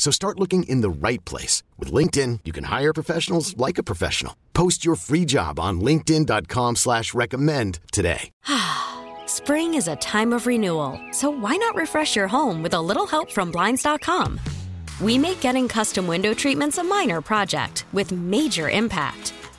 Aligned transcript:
So 0.00 0.10
start 0.10 0.40
looking 0.40 0.62
in 0.62 0.80
the 0.80 0.88
right 0.88 1.22
place. 1.26 1.62
With 1.78 1.92
LinkedIn, 1.92 2.40
you 2.46 2.52
can 2.52 2.64
hire 2.64 2.94
professionals 2.94 3.54
like 3.58 3.76
a 3.76 3.82
professional. 3.82 4.34
Post 4.54 4.82
your 4.82 4.96
free 4.96 5.26
job 5.26 5.60
on 5.60 5.82
linkedin.com 5.82 6.76
slash 6.76 7.12
recommend 7.12 7.80
today. 7.92 8.30
Spring 9.26 9.74
is 9.74 9.88
a 9.88 9.96
time 9.96 10.32
of 10.32 10.46
renewal, 10.46 10.98
so 11.10 11.28
why 11.28 11.54
not 11.54 11.74
refresh 11.74 12.16
your 12.16 12.28
home 12.28 12.62
with 12.62 12.72
a 12.72 12.80
little 12.80 13.06
help 13.06 13.30
from 13.30 13.50
Blinds.com? 13.50 14.40
We 15.02 15.18
make 15.18 15.40
getting 15.40 15.68
custom 15.68 16.06
window 16.06 16.32
treatments 16.32 16.78
a 16.78 16.82
minor 16.82 17.20
project 17.20 17.84
with 17.92 18.10
major 18.10 18.70
impact. 18.70 19.34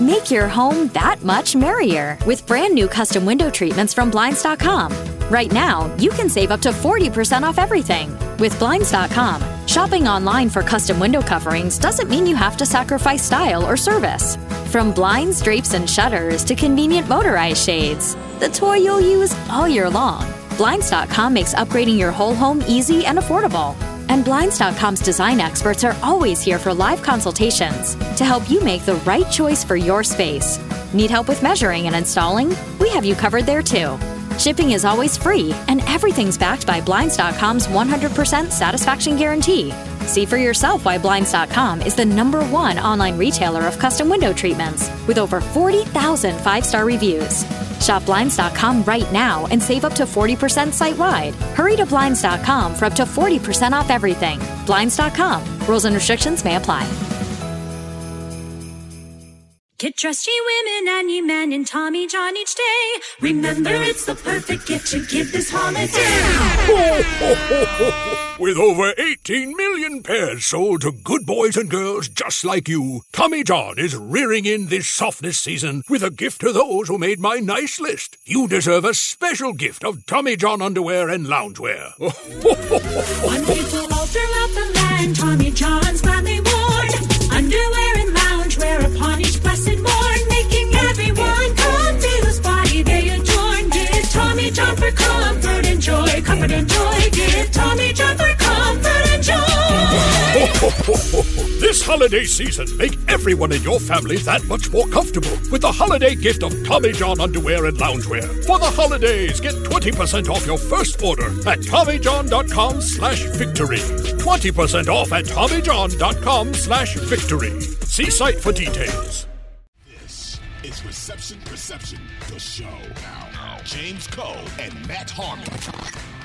Make 0.00 0.30
your 0.30 0.48
home 0.48 0.88
that 0.88 1.22
much 1.22 1.54
merrier 1.54 2.16
with 2.26 2.46
brand 2.46 2.74
new 2.74 2.88
custom 2.88 3.26
window 3.26 3.50
treatments 3.50 3.92
from 3.92 4.10
Blinds.com. 4.10 4.92
Right 5.30 5.52
now, 5.52 5.94
you 5.96 6.10
can 6.10 6.28
save 6.28 6.50
up 6.50 6.60
to 6.62 6.70
40% 6.70 7.42
off 7.42 7.58
everything. 7.58 8.16
With 8.38 8.58
Blinds.com, 8.58 9.44
shopping 9.66 10.08
online 10.08 10.48
for 10.48 10.62
custom 10.62 10.98
window 10.98 11.20
coverings 11.20 11.78
doesn't 11.78 12.08
mean 12.08 12.26
you 12.26 12.34
have 12.34 12.56
to 12.56 12.66
sacrifice 12.66 13.22
style 13.22 13.62
or 13.64 13.76
service. 13.76 14.36
From 14.70 14.92
blinds, 14.92 15.42
drapes, 15.42 15.74
and 15.74 15.88
shutters 15.88 16.44
to 16.44 16.54
convenient 16.54 17.08
motorized 17.08 17.62
shades, 17.62 18.16
the 18.38 18.48
toy 18.48 18.76
you'll 18.76 19.00
use 19.00 19.36
all 19.50 19.68
year 19.68 19.90
long. 19.90 20.24
Blinds.com 20.56 21.34
makes 21.34 21.54
upgrading 21.54 21.98
your 21.98 22.12
whole 22.12 22.34
home 22.34 22.62
easy 22.66 23.04
and 23.04 23.18
affordable. 23.18 23.76
And 24.10 24.24
Blinds.com's 24.24 25.02
design 25.02 25.38
experts 25.38 25.84
are 25.84 25.96
always 26.02 26.42
here 26.42 26.58
for 26.58 26.74
live 26.74 27.00
consultations 27.00 27.94
to 28.16 28.24
help 28.24 28.50
you 28.50 28.60
make 28.60 28.84
the 28.84 28.96
right 29.06 29.30
choice 29.30 29.62
for 29.62 29.76
your 29.76 30.02
space. 30.02 30.58
Need 30.92 31.10
help 31.10 31.28
with 31.28 31.44
measuring 31.44 31.86
and 31.86 31.94
installing? 31.94 32.52
We 32.80 32.90
have 32.90 33.04
you 33.04 33.14
covered 33.14 33.46
there 33.46 33.62
too. 33.62 33.96
Shipping 34.36 34.72
is 34.72 34.84
always 34.84 35.16
free, 35.16 35.54
and 35.68 35.80
everything's 35.82 36.36
backed 36.36 36.66
by 36.66 36.80
Blinds.com's 36.80 37.68
100% 37.68 38.50
satisfaction 38.50 39.14
guarantee. 39.14 39.72
See 40.06 40.26
for 40.26 40.36
yourself 40.36 40.84
why 40.84 40.98
Blinds.com 40.98 41.80
is 41.80 41.94
the 41.94 42.04
number 42.04 42.44
one 42.46 42.80
online 42.80 43.16
retailer 43.16 43.64
of 43.68 43.78
custom 43.78 44.08
window 44.08 44.32
treatments 44.32 44.90
with 45.06 45.18
over 45.18 45.40
40,000 45.40 46.36
five 46.40 46.66
star 46.66 46.84
reviews. 46.84 47.44
Shop 47.80 48.04
Blinds.com 48.04 48.82
right 48.84 49.10
now 49.12 49.46
and 49.50 49.62
save 49.62 49.84
up 49.84 49.94
to 49.94 50.04
40% 50.04 50.72
site 50.72 50.98
wide. 50.98 51.34
Hurry 51.56 51.76
to 51.76 51.86
Blinds.com 51.86 52.74
for 52.74 52.86
up 52.86 52.94
to 52.94 53.04
40% 53.04 53.72
off 53.72 53.90
everything. 53.90 54.38
Blinds.com. 54.66 55.42
Rules 55.66 55.84
and 55.86 55.94
restrictions 55.94 56.44
may 56.44 56.56
apply. 56.56 56.88
Get 59.80 59.96
dressed, 59.96 60.26
ye 60.26 60.42
women 60.44 60.94
and 60.94 61.10
ye 61.10 61.22
men, 61.22 61.52
in 61.54 61.64
Tommy 61.64 62.06
John 62.06 62.36
each 62.36 62.54
day. 62.54 63.00
Remember, 63.22 63.70
it's 63.72 64.04
the 64.04 64.14
perfect 64.14 64.66
gift 64.66 64.88
to 64.88 65.06
give 65.06 65.32
this 65.32 65.50
holiday. 65.50 65.86
With 68.40 68.56
over 68.56 68.94
18 68.96 69.54
million 69.54 70.02
pairs 70.02 70.46
sold 70.46 70.80
to 70.80 70.92
good 70.92 71.26
boys 71.26 71.58
and 71.58 71.68
girls 71.68 72.08
just 72.08 72.42
like 72.42 72.68
you, 72.68 73.02
Tommy 73.12 73.44
John 73.44 73.78
is 73.78 73.94
rearing 73.94 74.46
in 74.46 74.68
this 74.68 74.88
softness 74.88 75.38
season 75.38 75.82
with 75.90 76.02
a 76.02 76.10
gift 76.10 76.40
to 76.40 76.50
those 76.50 76.88
who 76.88 76.96
made 76.96 77.20
my 77.20 77.36
nice 77.36 77.78
list. 77.78 78.16
You 78.24 78.48
deserve 78.48 78.86
a 78.86 78.94
special 78.94 79.52
gift 79.52 79.84
of 79.84 80.06
Tommy 80.06 80.36
John 80.36 80.62
underwear 80.62 81.10
and 81.10 81.26
loungewear. 81.26 81.92
comfort 96.40 96.56
and 96.56 96.68
joy. 96.68 97.10
Give 97.12 97.50
Tommy 97.52 97.92
John 97.92 98.16
for 98.16 98.32
comfort 98.34 99.08
and 99.10 99.22
joy. 99.22 99.36
this 101.60 101.82
holiday 101.84 102.24
season, 102.24 102.66
make 102.76 102.96
everyone 103.08 103.52
in 103.52 103.62
your 103.62 103.78
family 103.80 104.16
that 104.18 104.44
much 104.44 104.70
more 104.70 104.86
comfortable 104.88 105.36
with 105.50 105.60
the 105.62 105.72
holiday 105.72 106.14
gift 106.14 106.42
of 106.42 106.54
Tommy 106.66 106.92
John 106.92 107.20
underwear 107.20 107.66
and 107.66 107.76
loungewear. 107.76 108.24
For 108.46 108.58
the 108.58 108.70
holidays, 108.70 109.40
get 109.40 109.54
20% 109.54 110.28
off 110.28 110.46
your 110.46 110.58
first 110.58 111.02
order 111.02 111.26
at 111.26 111.60
TommyJohn.com 111.60 112.80
slash 112.80 113.22
victory. 113.36 113.78
20% 113.78 114.88
off 114.88 115.12
at 115.12 115.24
TommyJohn.com 115.26 116.54
slash 116.54 116.94
victory. 116.96 117.60
See 117.60 118.10
site 118.10 118.40
for 118.40 118.52
details. 118.52 119.26
This 119.86 120.40
is 120.64 120.84
Reception 120.84 121.38
Perception, 121.44 122.00
the 122.32 122.38
show. 122.38 122.64
Now, 123.02 123.30
James 123.70 124.08
Koh 124.08 124.36
and 124.58 124.74
Matt 124.88 125.10
Harmon. 125.10 125.44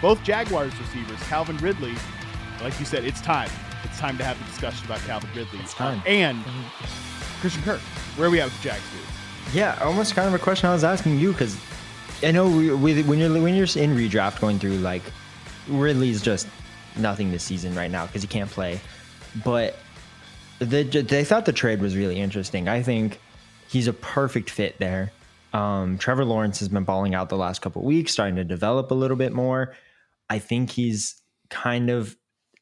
Both 0.01 0.23
Jaguars 0.23 0.77
receivers, 0.79 1.19
Calvin 1.23 1.57
Ridley, 1.57 1.95
like 2.61 2.79
you 2.79 2.85
said, 2.85 3.05
it's 3.05 3.21
time. 3.21 3.49
It's 3.83 3.99
time 3.99 4.17
to 4.17 4.23
have 4.23 4.37
the 4.39 4.45
discussion 4.45 4.85
about 4.85 4.99
Calvin 5.01 5.29
Ridley. 5.35 5.59
It's 5.59 5.73
time. 5.73 5.99
Uh, 5.99 6.09
and 6.09 6.43
Christian 7.41 7.63
Kirk. 7.63 7.79
Where 8.17 8.27
are 8.27 8.31
we 8.31 8.39
at 8.41 8.45
with 8.45 8.57
the 8.57 8.69
Jags? 8.69 8.83
Yeah, 9.53 9.77
almost 9.81 10.15
kind 10.15 10.27
of 10.27 10.33
a 10.33 10.39
question 10.39 10.69
I 10.69 10.73
was 10.73 10.83
asking 10.83 11.19
you 11.19 11.31
because 11.31 11.57
I 12.23 12.31
know 12.31 12.49
we, 12.49 12.73
we, 12.73 13.03
when 13.03 13.19
you're 13.19 13.31
when 13.41 13.55
you're 13.55 13.65
in 13.65 13.95
redraft 13.95 14.41
going 14.41 14.57
through 14.59 14.77
like 14.77 15.03
Ridley's 15.67 16.21
just 16.21 16.47
nothing 16.95 17.31
this 17.31 17.43
season 17.43 17.75
right 17.75 17.91
now 17.91 18.05
because 18.07 18.21
he 18.21 18.27
can't 18.27 18.49
play, 18.49 18.79
but 19.43 19.77
the, 20.59 20.83
they 20.83 21.23
thought 21.23 21.45
the 21.45 21.53
trade 21.53 21.81
was 21.81 21.95
really 21.95 22.19
interesting. 22.19 22.67
I 22.67 22.81
think 22.81 23.19
he's 23.67 23.87
a 23.87 23.93
perfect 23.93 24.49
fit 24.49 24.77
there. 24.79 25.11
Um, 25.55 25.97
Trevor 25.97 26.25
Lawrence 26.25 26.59
has 26.59 26.69
been 26.69 26.83
balling 26.83 27.15
out 27.15 27.29
the 27.29 27.37
last 27.37 27.61
couple 27.61 27.83
weeks, 27.83 28.11
starting 28.11 28.35
to 28.35 28.43
develop 28.43 28.91
a 28.91 28.93
little 28.93 29.17
bit 29.17 29.31
more. 29.31 29.73
I 30.29 30.39
think 30.39 30.69
he's 30.69 31.21
kind 31.49 31.89
of 31.89 32.15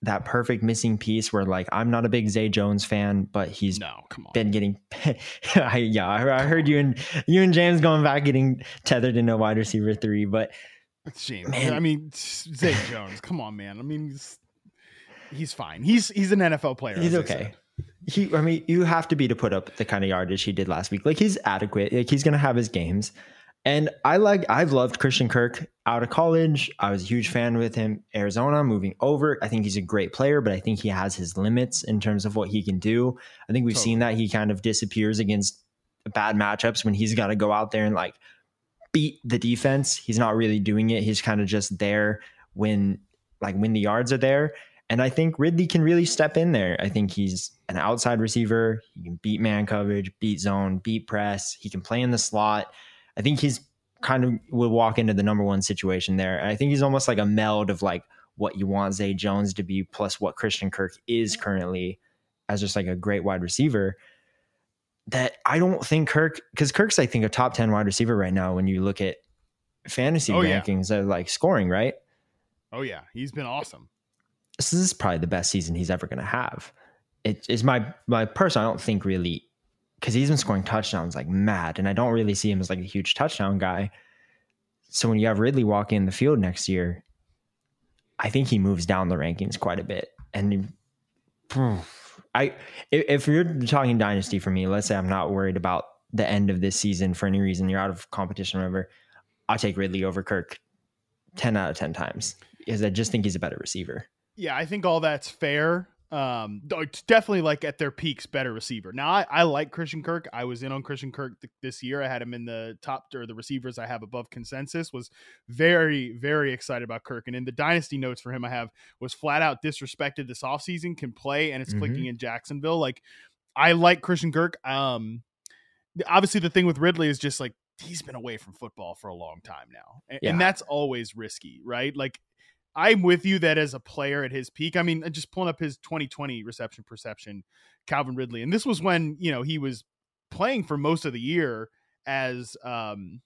that 0.03 0.25
perfect 0.25 0.61
missing 0.61 0.97
piece 0.97 1.31
where 1.31 1.45
like 1.45 1.67
I'm 1.71 1.89
not 1.89 2.05
a 2.05 2.09
big 2.09 2.29
Zay 2.29 2.49
Jones 2.49 2.83
fan, 2.85 3.23
but 3.31 3.47
he's 3.47 3.79
No, 3.79 4.01
come 4.09 4.27
on. 4.27 4.33
been 4.33 4.51
getting 4.51 4.77
I, 5.55 5.77
yeah, 5.77 6.07
I 6.07 6.41
I 6.41 6.43
heard 6.43 6.67
you 6.67 6.77
and 6.77 6.97
you 7.25 7.41
and 7.41 7.53
James 7.53 7.81
going 7.81 8.03
back 8.03 8.25
getting 8.25 8.63
tethered 8.83 9.15
in 9.15 9.29
a 9.29 9.37
wide 9.37 9.57
receiver 9.57 9.95
three, 9.95 10.25
but 10.25 10.51
James. 11.17 11.49
Man. 11.49 11.73
I 11.73 11.79
mean, 11.79 12.11
Zay 12.13 12.75
Jones. 12.89 13.21
Come 13.21 13.41
on, 13.41 13.55
man. 13.55 13.79
I 13.79 13.81
mean, 13.81 14.09
he's, 14.09 14.39
he's 15.31 15.53
fine. 15.53 15.83
He's 15.83 16.09
he's 16.09 16.31
an 16.31 16.39
NFL 16.39 16.77
player. 16.77 16.99
he's 16.99 17.15
okay. 17.15 17.53
He 18.07 18.33
I 18.33 18.41
mean, 18.41 18.63
you 18.67 18.83
have 18.83 19.07
to 19.09 19.15
be 19.15 19.27
to 19.27 19.35
put 19.35 19.53
up 19.53 19.75
the 19.77 19.85
kind 19.85 20.03
of 20.03 20.09
yardage 20.09 20.43
he 20.43 20.51
did 20.51 20.67
last 20.67 20.91
week. 20.91 21.05
Like 21.05 21.17
he's 21.17 21.37
adequate. 21.45 21.93
Like 21.93 22.09
he's 22.09 22.23
gonna 22.23 22.37
have 22.37 22.55
his 22.55 22.69
games. 22.69 23.11
And 23.65 23.89
I 24.03 24.17
like 24.17 24.45
I've 24.49 24.73
loved 24.73 24.99
Christian 24.99 25.29
Kirk 25.29 25.65
out 25.85 26.03
of 26.03 26.09
college. 26.09 26.69
I 26.79 26.91
was 26.91 27.03
a 27.03 27.05
huge 27.05 27.29
fan 27.29 27.57
with 27.57 27.75
him. 27.75 28.03
Arizona 28.13 28.63
moving 28.63 28.95
over. 28.99 29.37
I 29.41 29.47
think 29.47 29.63
he's 29.63 29.77
a 29.77 29.81
great 29.81 30.11
player, 30.11 30.41
but 30.41 30.51
I 30.51 30.59
think 30.59 30.81
he 30.81 30.89
has 30.89 31.15
his 31.15 31.37
limits 31.37 31.83
in 31.83 32.01
terms 32.01 32.25
of 32.25 32.35
what 32.35 32.49
he 32.49 32.61
can 32.61 32.79
do. 32.79 33.17
I 33.49 33.53
think 33.53 33.65
we've 33.65 33.77
seen 33.77 33.99
that 33.99 34.15
he 34.15 34.27
kind 34.27 34.51
of 34.51 34.61
disappears 34.61 35.19
against 35.19 35.63
bad 36.13 36.35
matchups 36.35 36.83
when 36.83 36.93
he's 36.93 37.15
got 37.15 37.27
to 37.27 37.35
go 37.37 37.53
out 37.53 37.71
there 37.71 37.85
and 37.85 37.95
like 37.95 38.15
beat 38.91 39.19
the 39.23 39.39
defense. 39.39 39.95
He's 39.95 40.19
not 40.19 40.35
really 40.35 40.59
doing 40.59 40.89
it. 40.89 41.03
He's 41.03 41.21
kind 41.21 41.39
of 41.39 41.47
just 41.47 41.79
there 41.79 42.19
when 42.53 42.99
like 43.41 43.55
when 43.55 43.73
the 43.73 43.79
yards 43.79 44.11
are 44.11 44.17
there. 44.17 44.53
And 44.89 45.01
I 45.01 45.09
think 45.09 45.39
Ridley 45.39 45.65
can 45.65 45.81
really 45.81 46.05
step 46.05 46.37
in 46.37 46.51
there. 46.51 46.77
I 46.79 46.89
think 46.89 47.11
he's 47.11 47.51
an 47.69 47.77
outside 47.77 48.19
receiver. 48.19 48.81
He 48.93 49.03
can 49.03 49.19
beat 49.21 49.41
man 49.41 49.65
coverage, 49.65 50.11
beat 50.19 50.39
zone, 50.39 50.79
beat 50.79 51.07
press. 51.07 51.53
He 51.53 51.69
can 51.69 51.81
play 51.81 52.01
in 52.01 52.11
the 52.11 52.17
slot. 52.17 52.71
I 53.17 53.21
think 53.21 53.39
he's 53.39 53.61
kind 54.01 54.23
of 54.25 54.33
will 54.51 54.69
walk 54.69 54.99
into 54.99 55.13
the 55.13 55.23
number 55.23 55.43
one 55.43 55.61
situation 55.61 56.17
there. 56.17 56.37
And 56.37 56.47
I 56.49 56.55
think 56.55 56.69
he's 56.69 56.81
almost 56.81 57.07
like 57.07 57.17
a 57.17 57.25
meld 57.25 57.69
of 57.69 57.81
like 57.81 58.03
what 58.35 58.57
you 58.57 58.67
want 58.67 58.93
Zay 58.93 59.13
Jones 59.13 59.53
to 59.55 59.63
be 59.63 59.83
plus 59.83 60.19
what 60.19 60.35
Christian 60.35 60.69
Kirk 60.69 60.93
is 61.07 61.37
currently 61.37 61.99
as 62.49 62.59
just 62.59 62.75
like 62.75 62.87
a 62.87 62.95
great 62.95 63.23
wide 63.23 63.41
receiver. 63.41 63.95
That 65.07 65.37
I 65.45 65.59
don't 65.59 65.85
think 65.85 66.09
Kirk, 66.09 66.41
because 66.51 66.71
Kirk's 66.71 66.99
I 66.99 67.05
think 67.05 67.25
a 67.25 67.29
top 67.29 67.53
10 67.53 67.71
wide 67.71 67.85
receiver 67.85 68.15
right 68.15 68.33
now 68.33 68.55
when 68.55 68.67
you 68.67 68.83
look 68.83 69.01
at 69.01 69.17
fantasy 69.87 70.33
Oh, 70.33 70.41
yeah. 70.41 70.61
rankings 70.61 70.97
of 70.97 71.07
like 71.07 71.29
scoring, 71.29 71.69
right? 71.69 71.95
Oh 72.71 72.81
yeah, 72.81 73.01
he's 73.13 73.31
been 73.31 73.45
awesome. 73.45 73.89
This 74.57 74.73
is 74.73 74.93
probably 74.93 75.19
the 75.19 75.27
best 75.27 75.51
season 75.51 75.75
he's 75.75 75.89
ever 75.89 76.07
going 76.07 76.19
to 76.19 76.25
have. 76.25 76.71
It 77.23 77.45
is 77.49 77.63
my 77.63 77.93
my 78.07 78.25
person. 78.25 78.61
I 78.61 78.65
don't 78.65 78.81
think 78.81 79.05
really 79.05 79.45
because 79.99 80.13
he's 80.13 80.27
been 80.27 80.37
scoring 80.37 80.63
touchdowns 80.63 81.15
like 81.15 81.27
mad, 81.27 81.79
and 81.79 81.87
I 81.87 81.93
don't 81.93 82.11
really 82.11 82.33
see 82.33 82.51
him 82.51 82.59
as 82.59 82.69
like 82.69 82.79
a 82.79 82.83
huge 82.83 83.13
touchdown 83.13 83.57
guy. 83.57 83.89
So 84.89 85.09
when 85.09 85.17
you 85.17 85.27
have 85.27 85.39
Ridley 85.39 85.63
walk 85.63 85.91
in 85.91 86.05
the 86.05 86.11
field 86.11 86.39
next 86.39 86.69
year, 86.69 87.03
I 88.19 88.29
think 88.29 88.47
he 88.47 88.59
moves 88.59 88.85
down 88.85 89.07
the 89.07 89.15
rankings 89.15 89.59
quite 89.59 89.79
a 89.79 89.83
bit. 89.83 90.09
And 90.33 90.73
I, 92.35 92.53
if, 92.91 93.27
you're 93.27 93.43
talking 93.65 93.97
dynasty 93.97 94.39
for 94.39 94.51
me, 94.51 94.67
let's 94.67 94.87
say 94.87 94.95
I'm 94.95 95.09
not 95.09 95.31
worried 95.31 95.57
about 95.57 95.85
the 96.11 96.27
end 96.27 96.49
of 96.49 96.61
this 96.61 96.75
season 96.75 97.13
for 97.13 97.25
any 97.25 97.39
reason, 97.39 97.69
you're 97.69 97.79
out 97.79 97.89
of 97.89 98.09
competition, 98.11 98.59
whatever. 98.59 98.89
I'll 99.49 99.57
take 99.57 99.77
Ridley 99.77 100.03
over 100.03 100.21
Kirk 100.21 100.59
ten 101.35 101.57
out 101.57 101.71
of 101.71 101.77
ten 101.77 101.93
times 101.93 102.35
because 102.57 102.83
I 102.83 102.89
just 102.89 103.11
think 103.11 103.25
he's 103.25 103.35
a 103.35 103.39
better 103.39 103.57
receiver. 103.59 104.05
Yeah, 104.35 104.55
I 104.55 104.65
think 104.65 104.85
all 104.85 104.99
that's 104.99 105.29
fair. 105.29 105.89
Um, 106.11 106.61
it's 106.69 107.01
definitely 107.01 107.41
like 107.41 107.63
at 107.63 107.79
their 107.79 107.89
peaks, 107.89 108.27
better 108.27 108.53
receiver. 108.53 108.93
Now, 108.93 109.09
I, 109.09 109.25
I 109.31 109.43
like 109.43 109.71
Christian 109.71 110.03
Kirk. 110.03 110.27
I 110.31 110.43
was 110.45 110.61
in 110.61 110.71
on 110.71 110.83
Christian 110.83 111.11
Kirk 111.11 111.41
th- 111.41 111.51
this 111.63 111.81
year. 111.81 112.03
I 112.03 112.07
had 112.07 112.21
him 112.21 112.35
in 112.35 112.45
the 112.45 112.77
top 112.83 113.05
or 113.15 113.25
the 113.25 113.33
receivers 113.33 113.79
I 113.79 113.87
have 113.87 114.03
above 114.03 114.29
consensus. 114.29 114.93
Was 114.93 115.09
very, 115.49 116.15
very 116.19 116.53
excited 116.53 116.83
about 116.83 117.03
Kirk. 117.03 117.23
And 117.25 117.35
in 117.35 117.45
the 117.45 117.51
dynasty 117.51 117.97
notes 117.97 118.21
for 118.21 118.31
him, 118.31 118.45
I 118.45 118.49
have 118.49 118.69
was 118.99 119.11
flat 119.15 119.41
out 119.41 119.63
disrespected 119.63 120.27
this 120.27 120.43
offseason, 120.43 120.95
can 120.95 121.13
play, 121.13 121.51
and 121.51 121.63
it's 121.63 121.73
Mhm. 121.73 121.79
clicking 121.79 122.05
in 122.05 122.17
Jacksonville. 122.19 122.77
Like, 122.77 123.01
I 123.55 123.71
like 123.71 124.01
Christian 124.01 124.31
Kirk. 124.31 124.57
Um, 124.63 125.23
obviously, 126.07 126.41
the 126.41 126.49
thing 126.51 126.67
with 126.67 126.77
Ridley 126.77 127.07
is 127.07 127.17
just 127.17 127.39
like 127.39 127.53
he's 127.81 128.03
been 128.03 128.13
away 128.15 128.37
from 128.37 128.53
football 128.53 128.93
for 128.93 129.07
a 129.07 129.15
long 129.15 129.41
time 129.43 129.67
now, 129.73 130.03
and, 130.07 130.19
and 130.21 130.39
that's 130.41 130.61
always 130.61 131.15
risky, 131.15 131.59
right? 131.65 131.95
Like 131.97 132.19
I'm 132.75 133.01
with 133.03 133.25
you 133.25 133.39
that 133.39 133.57
as 133.57 133.73
a 133.73 133.79
player 133.79 134.23
at 134.23 134.31
his 134.31 134.49
peak, 134.49 134.75
I 134.75 134.81
mean, 134.81 135.03
just 135.11 135.31
pulling 135.31 135.49
up 135.49 135.59
his 135.59 135.77
2020 135.77 136.43
reception 136.43 136.83
perception, 136.87 137.43
Calvin 137.87 138.15
Ridley, 138.15 138.41
and 138.41 138.51
this 138.51 138.65
was 138.65 138.81
when 138.81 139.15
you 139.19 139.31
know 139.31 139.41
he 139.43 139.57
was 139.57 139.83
playing 140.31 140.63
for 140.63 140.77
most 140.77 141.05
of 141.05 141.13
the 141.13 141.19
year 141.19 141.69
as 142.07 142.57
um 142.63 143.21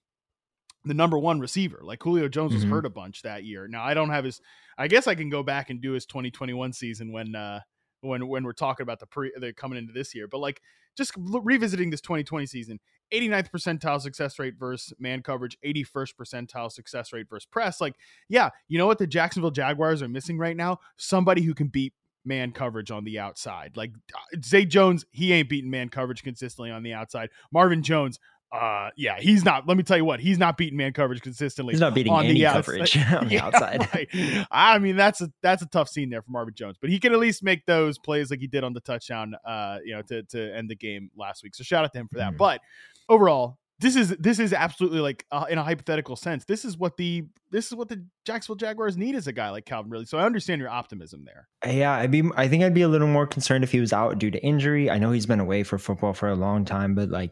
the 0.84 0.94
number 0.94 1.18
one 1.18 1.40
receiver. 1.40 1.80
Like 1.82 2.02
Julio 2.02 2.28
Jones 2.28 2.54
was 2.54 2.64
Mhm. 2.64 2.70
hurt 2.70 2.86
a 2.86 2.90
bunch 2.90 3.22
that 3.22 3.44
year. 3.44 3.66
Now 3.68 3.82
I 3.84 3.94
don't 3.94 4.10
have 4.10 4.24
his. 4.24 4.40
I 4.76 4.86
guess 4.88 5.06
I 5.06 5.14
can 5.14 5.28
go 5.28 5.42
back 5.42 5.70
and 5.70 5.80
do 5.80 5.92
his 5.92 6.06
2021 6.06 6.72
season 6.72 7.10
when 7.12 7.34
uh 7.34 7.60
when 8.00 8.28
when 8.28 8.44
we're 8.44 8.52
talking 8.52 8.84
about 8.84 9.00
the 9.00 9.06
pre 9.06 9.32
the 9.38 9.52
coming 9.52 9.78
into 9.78 9.92
this 9.92 10.14
year. 10.14 10.28
But 10.28 10.38
like 10.38 10.60
just 10.96 11.12
revisiting 11.16 11.90
this 11.90 12.00
2020 12.00 12.46
season, 12.46 12.78
89th 13.12 13.50
percentile 13.50 14.00
success 14.00 14.38
rate 14.38 14.54
versus 14.58 14.92
man 14.98 15.22
coverage, 15.22 15.56
81st 15.64 16.14
percentile 16.20 16.70
success 16.70 17.12
rate 17.12 17.26
versus 17.28 17.46
press. 17.46 17.80
Like, 17.80 17.94
yeah, 18.28 18.50
you 18.68 18.78
know 18.78 18.86
what 18.86 18.98
the 18.98 19.06
Jacksonville 19.06 19.50
Jaguars 19.50 20.02
are 20.02 20.08
missing 20.08 20.38
right 20.38 20.56
now? 20.56 20.78
Somebody 20.96 21.42
who 21.42 21.54
can 21.54 21.68
beat 21.68 21.94
man 22.24 22.52
coverage 22.52 22.90
on 22.90 23.04
the 23.04 23.18
outside. 23.18 23.76
Like 23.76 23.92
uh, 24.14 24.38
Zay 24.44 24.64
Jones, 24.66 25.04
he 25.10 25.32
ain't 25.32 25.48
beating 25.48 25.70
man 25.70 25.88
coverage 25.88 26.22
consistently 26.22 26.70
on 26.70 26.82
the 26.82 26.92
outside. 26.92 27.30
Marvin 27.52 27.82
Jones, 27.82 28.18
uh, 28.50 28.88
yeah, 28.96 29.18
he's 29.20 29.44
not. 29.44 29.68
Let 29.68 29.76
me 29.76 29.82
tell 29.82 29.96
you 29.98 30.04
what, 30.06 30.20
he's 30.20 30.38
not 30.38 30.56
beating 30.56 30.76
man 30.78 30.92
coverage 30.94 31.20
consistently. 31.20 31.74
He's 31.74 31.80
not 31.80 31.94
beating 31.94 32.12
on 32.12 32.24
any 32.24 32.40
the 32.40 32.46
coverage 32.46 32.96
outside. 32.96 33.14
on 33.18 33.28
the 33.28 33.34
Yeah, 33.34 33.46
outside. 33.46 33.88
right. 33.94 34.46
I 34.50 34.78
mean, 34.78 34.96
that's 34.96 35.20
a 35.20 35.30
that's 35.42 35.62
a 35.62 35.66
tough 35.66 35.88
scene 35.88 36.08
there 36.08 36.22
for 36.22 36.30
Marvin 36.30 36.54
Jones, 36.54 36.76
but 36.80 36.88
he 36.88 36.98
can 36.98 37.12
at 37.12 37.18
least 37.18 37.42
make 37.42 37.66
those 37.66 37.98
plays 37.98 38.30
like 38.30 38.40
he 38.40 38.46
did 38.46 38.64
on 38.64 38.72
the 38.72 38.80
touchdown, 38.80 39.34
uh, 39.46 39.78
you 39.84 39.94
know, 39.94 40.02
to 40.02 40.22
to 40.22 40.56
end 40.56 40.70
the 40.70 40.76
game 40.76 41.10
last 41.16 41.42
week. 41.42 41.54
So 41.54 41.62
shout 41.62 41.84
out 41.84 41.92
to 41.92 41.98
him 42.00 42.08
for 42.08 42.18
that. 42.18 42.32
Mhm. 42.32 42.38
But 42.38 42.62
overall, 43.08 43.58
this 43.80 43.94
is 43.94 44.10
this 44.18 44.40
is 44.40 44.52
absolutely 44.52 45.00
like 45.00 45.24
uh, 45.30 45.46
in 45.48 45.56
a 45.56 45.62
hypothetical 45.62 46.16
sense, 46.16 46.44
this 46.44 46.64
is 46.64 46.76
what 46.76 46.96
the 46.96 47.24
this 47.50 47.66
is 47.66 47.74
what 47.74 47.88
the 47.88 48.04
Jacksonville 48.24 48.56
Jaguars 48.56 48.96
need 48.96 49.14
as 49.14 49.28
a 49.28 49.32
guy 49.32 49.50
like 49.50 49.66
Calvin 49.66 49.90
Ridley. 49.90 50.06
So 50.06 50.18
I 50.18 50.24
understand 50.24 50.60
your 50.60 50.70
optimism 50.70 51.24
there. 51.24 51.48
Yeah, 51.72 51.92
I'd 51.92 52.10
be. 52.10 52.28
I 52.36 52.48
think 52.48 52.64
I'd 52.64 52.74
be 52.74 52.82
a 52.82 52.88
little 52.88 53.06
more 53.06 53.26
concerned 53.26 53.62
if 53.62 53.70
he 53.70 53.78
was 53.78 53.92
out 53.92 54.18
due 54.18 54.32
to 54.32 54.42
injury. 54.42 54.90
I 54.90 54.98
know 54.98 55.12
he's 55.12 55.26
been 55.26 55.40
away 55.40 55.62
for 55.62 55.78
football 55.78 56.12
for 56.12 56.28
a 56.28 56.34
long 56.34 56.64
time, 56.64 56.94
but 56.96 57.10
like 57.10 57.30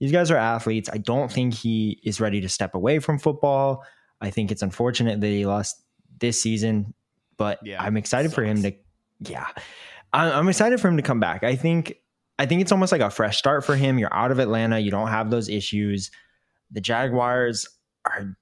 these 0.00 0.12
guys 0.12 0.30
are 0.30 0.36
athletes. 0.36 0.88
I 0.90 0.98
don't 0.98 1.30
think 1.30 1.52
he 1.52 2.00
is 2.02 2.20
ready 2.20 2.40
to 2.40 2.48
step 2.48 2.74
away 2.74 2.98
from 2.98 3.18
football. 3.18 3.84
I 4.20 4.30
think 4.30 4.50
it's 4.50 4.62
unfortunate 4.62 5.20
that 5.20 5.26
he 5.26 5.44
lost 5.44 5.82
this 6.18 6.40
season, 6.40 6.94
but 7.36 7.58
Yeah, 7.62 7.82
I'm 7.82 7.98
excited 7.98 8.32
for 8.32 8.42
him 8.42 8.62
to. 8.62 8.72
Yeah, 9.20 9.46
I'm 10.14 10.48
excited 10.48 10.80
for 10.80 10.88
him 10.88 10.96
to 10.96 11.02
come 11.02 11.20
back. 11.20 11.44
I 11.44 11.54
think. 11.54 11.98
I 12.38 12.46
think 12.46 12.60
it's 12.60 12.72
almost 12.72 12.92
like 12.92 13.00
a 13.00 13.10
fresh 13.10 13.38
start 13.38 13.64
for 13.64 13.76
him. 13.76 13.98
You're 13.98 14.12
out 14.12 14.30
of 14.30 14.38
Atlanta. 14.38 14.78
You 14.78 14.90
don't 14.90 15.08
have 15.08 15.30
those 15.30 15.48
issues. 15.48 16.10
The 16.70 16.80
Jaguars 16.80 17.68
are. 18.04 18.36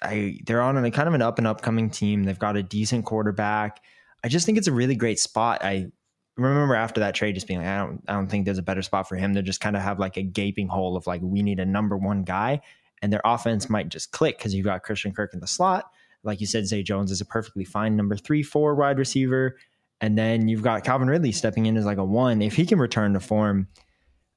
I 0.00 0.38
they're 0.46 0.62
on 0.62 0.76
a 0.84 0.90
kind 0.92 1.08
of 1.08 1.14
an 1.14 1.22
up 1.22 1.38
and 1.38 1.46
upcoming 1.46 1.90
team. 1.90 2.24
They've 2.24 2.38
got 2.38 2.56
a 2.56 2.62
decent 2.62 3.04
quarterback. 3.04 3.80
I 4.22 4.28
just 4.28 4.46
think 4.46 4.58
it's 4.58 4.68
a 4.68 4.72
really 4.72 4.94
great 4.94 5.18
spot. 5.18 5.64
I 5.64 5.90
remember 6.36 6.74
after 6.74 7.00
that 7.00 7.14
trade 7.14 7.34
just 7.34 7.48
being 7.48 7.60
like, 7.60 7.68
I 7.68 7.78
don't 7.78 8.02
I 8.08 8.12
don't 8.12 8.28
think 8.28 8.44
there's 8.44 8.58
a 8.58 8.62
better 8.62 8.82
spot 8.82 9.08
for 9.08 9.16
him 9.16 9.34
to 9.34 9.42
just 9.42 9.60
kind 9.60 9.76
of 9.76 9.82
have 9.82 9.98
like 9.98 10.16
a 10.16 10.22
gaping 10.22 10.68
hole 10.68 10.96
of 10.96 11.06
like 11.06 11.20
we 11.22 11.42
need 11.42 11.60
a 11.60 11.66
number 11.66 11.96
one 11.96 12.22
guy. 12.22 12.60
And 13.02 13.12
their 13.12 13.20
offense 13.24 13.70
might 13.70 13.88
just 13.88 14.10
click 14.10 14.38
because 14.38 14.54
you've 14.54 14.64
got 14.64 14.82
Christian 14.82 15.12
Kirk 15.12 15.32
in 15.34 15.40
the 15.40 15.46
slot. 15.46 15.90
Like 16.24 16.40
you 16.40 16.46
said, 16.46 16.66
Zay 16.66 16.82
Jones 16.82 17.10
is 17.10 17.20
a 17.20 17.24
perfectly 17.24 17.64
fine 17.64 17.96
number 17.96 18.16
three, 18.16 18.42
four 18.42 18.74
wide 18.74 18.98
receiver. 18.98 19.56
And 20.00 20.16
then 20.16 20.48
you've 20.48 20.62
got 20.62 20.84
Calvin 20.84 21.08
Ridley 21.08 21.32
stepping 21.32 21.66
in 21.66 21.76
as 21.76 21.84
like 21.84 21.98
a 21.98 22.04
one. 22.04 22.40
If 22.40 22.54
he 22.54 22.66
can 22.66 22.78
return 22.78 23.14
to 23.14 23.20
form, 23.20 23.68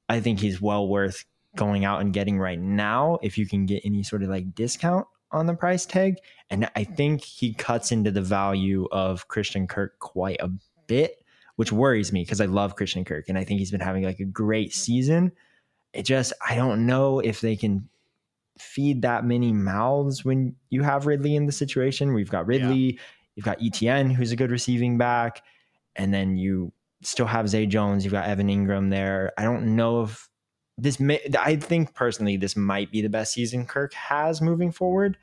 I 0.10 0.20
think 0.20 0.40
he's 0.40 0.62
well 0.62 0.88
worth 0.88 1.26
going 1.56 1.86
out 1.86 2.02
and 2.02 2.14
getting 2.14 2.40
right 2.40 2.60
now 2.60 3.20
if 3.22 3.38
you 3.38 3.46
can 3.46 3.66
get 3.66 3.82
any 3.86 4.04
sort 4.04 4.24
of 4.24 4.30
like 4.30 4.56
discount 4.56 5.06
on 5.32 5.46
the 5.46 5.54
price 5.54 5.86
tag. 5.86 6.16
And 6.50 6.70
I 6.76 6.84
think 6.84 7.24
he 7.24 7.54
cuts 7.54 7.92
into 7.92 8.12
the 8.12 8.22
value 8.22 8.88
of 8.92 9.28
Christian 9.28 9.68
Kirk 9.68 10.00
quite 10.00 10.38
a 10.40 10.50
bit, 10.88 11.24
which 11.56 11.72
worries 11.72 12.12
me 12.12 12.24
because 12.24 12.42
I 12.42 12.46
love 12.46 12.76
Christian 12.76 13.06
Kirk 13.06 13.30
and 13.30 13.38
I 13.38 13.44
think 13.44 13.60
he's 13.60 13.72
been 13.72 13.82
having 13.82 14.04
like 14.04 14.20
a 14.20 14.26
great 14.26 14.74
season. 14.74 15.32
It 15.94 16.04
just, 16.04 16.34
I 16.46 16.56
don't 16.56 16.86
know 16.86 17.20
if 17.20 17.42
they 17.42 17.56
can 17.56 17.88
feed 18.58 19.02
that 19.02 19.26
many 19.26 19.52
mouths 19.52 20.24
when 20.24 20.56
you 20.70 20.84
have 20.84 21.06
Ridley 21.06 21.36
in 21.36 21.46
the 21.46 21.52
situation. 21.52 22.14
We've 22.14 22.30
got 22.30 22.48
Ridley, 22.48 23.00
you've 23.36 23.46
got 23.46 23.60
ETN, 23.60 24.14
who's 24.14 24.32
a 24.32 24.36
good 24.36 24.52
receiving 24.52 24.98
back, 24.98 25.42
and 25.96 26.14
then 26.14 26.36
you 26.36 26.72
still 27.04 27.26
have 27.26 27.50
Zay 27.50 27.66
Jones, 27.66 28.04
you've 28.04 28.14
got 28.14 28.28
Evan 28.28 28.48
Engram 28.48 28.90
there. 28.90 29.32
I 29.38 29.44
don't 29.44 29.76
know 29.76 30.04
if 30.04 30.30
this 30.78 31.00
may, 31.00 31.20
I 31.38 31.56
think 31.56 31.94
personally, 31.94 32.38
this 32.38 32.56
might 32.56 32.92
be 32.92 33.02
the 33.02 33.10
best 33.10 33.34
season 33.34 33.66
Kirk 33.66 33.94
has 33.94 34.42
moving 34.42 34.72
forward. 34.72 35.18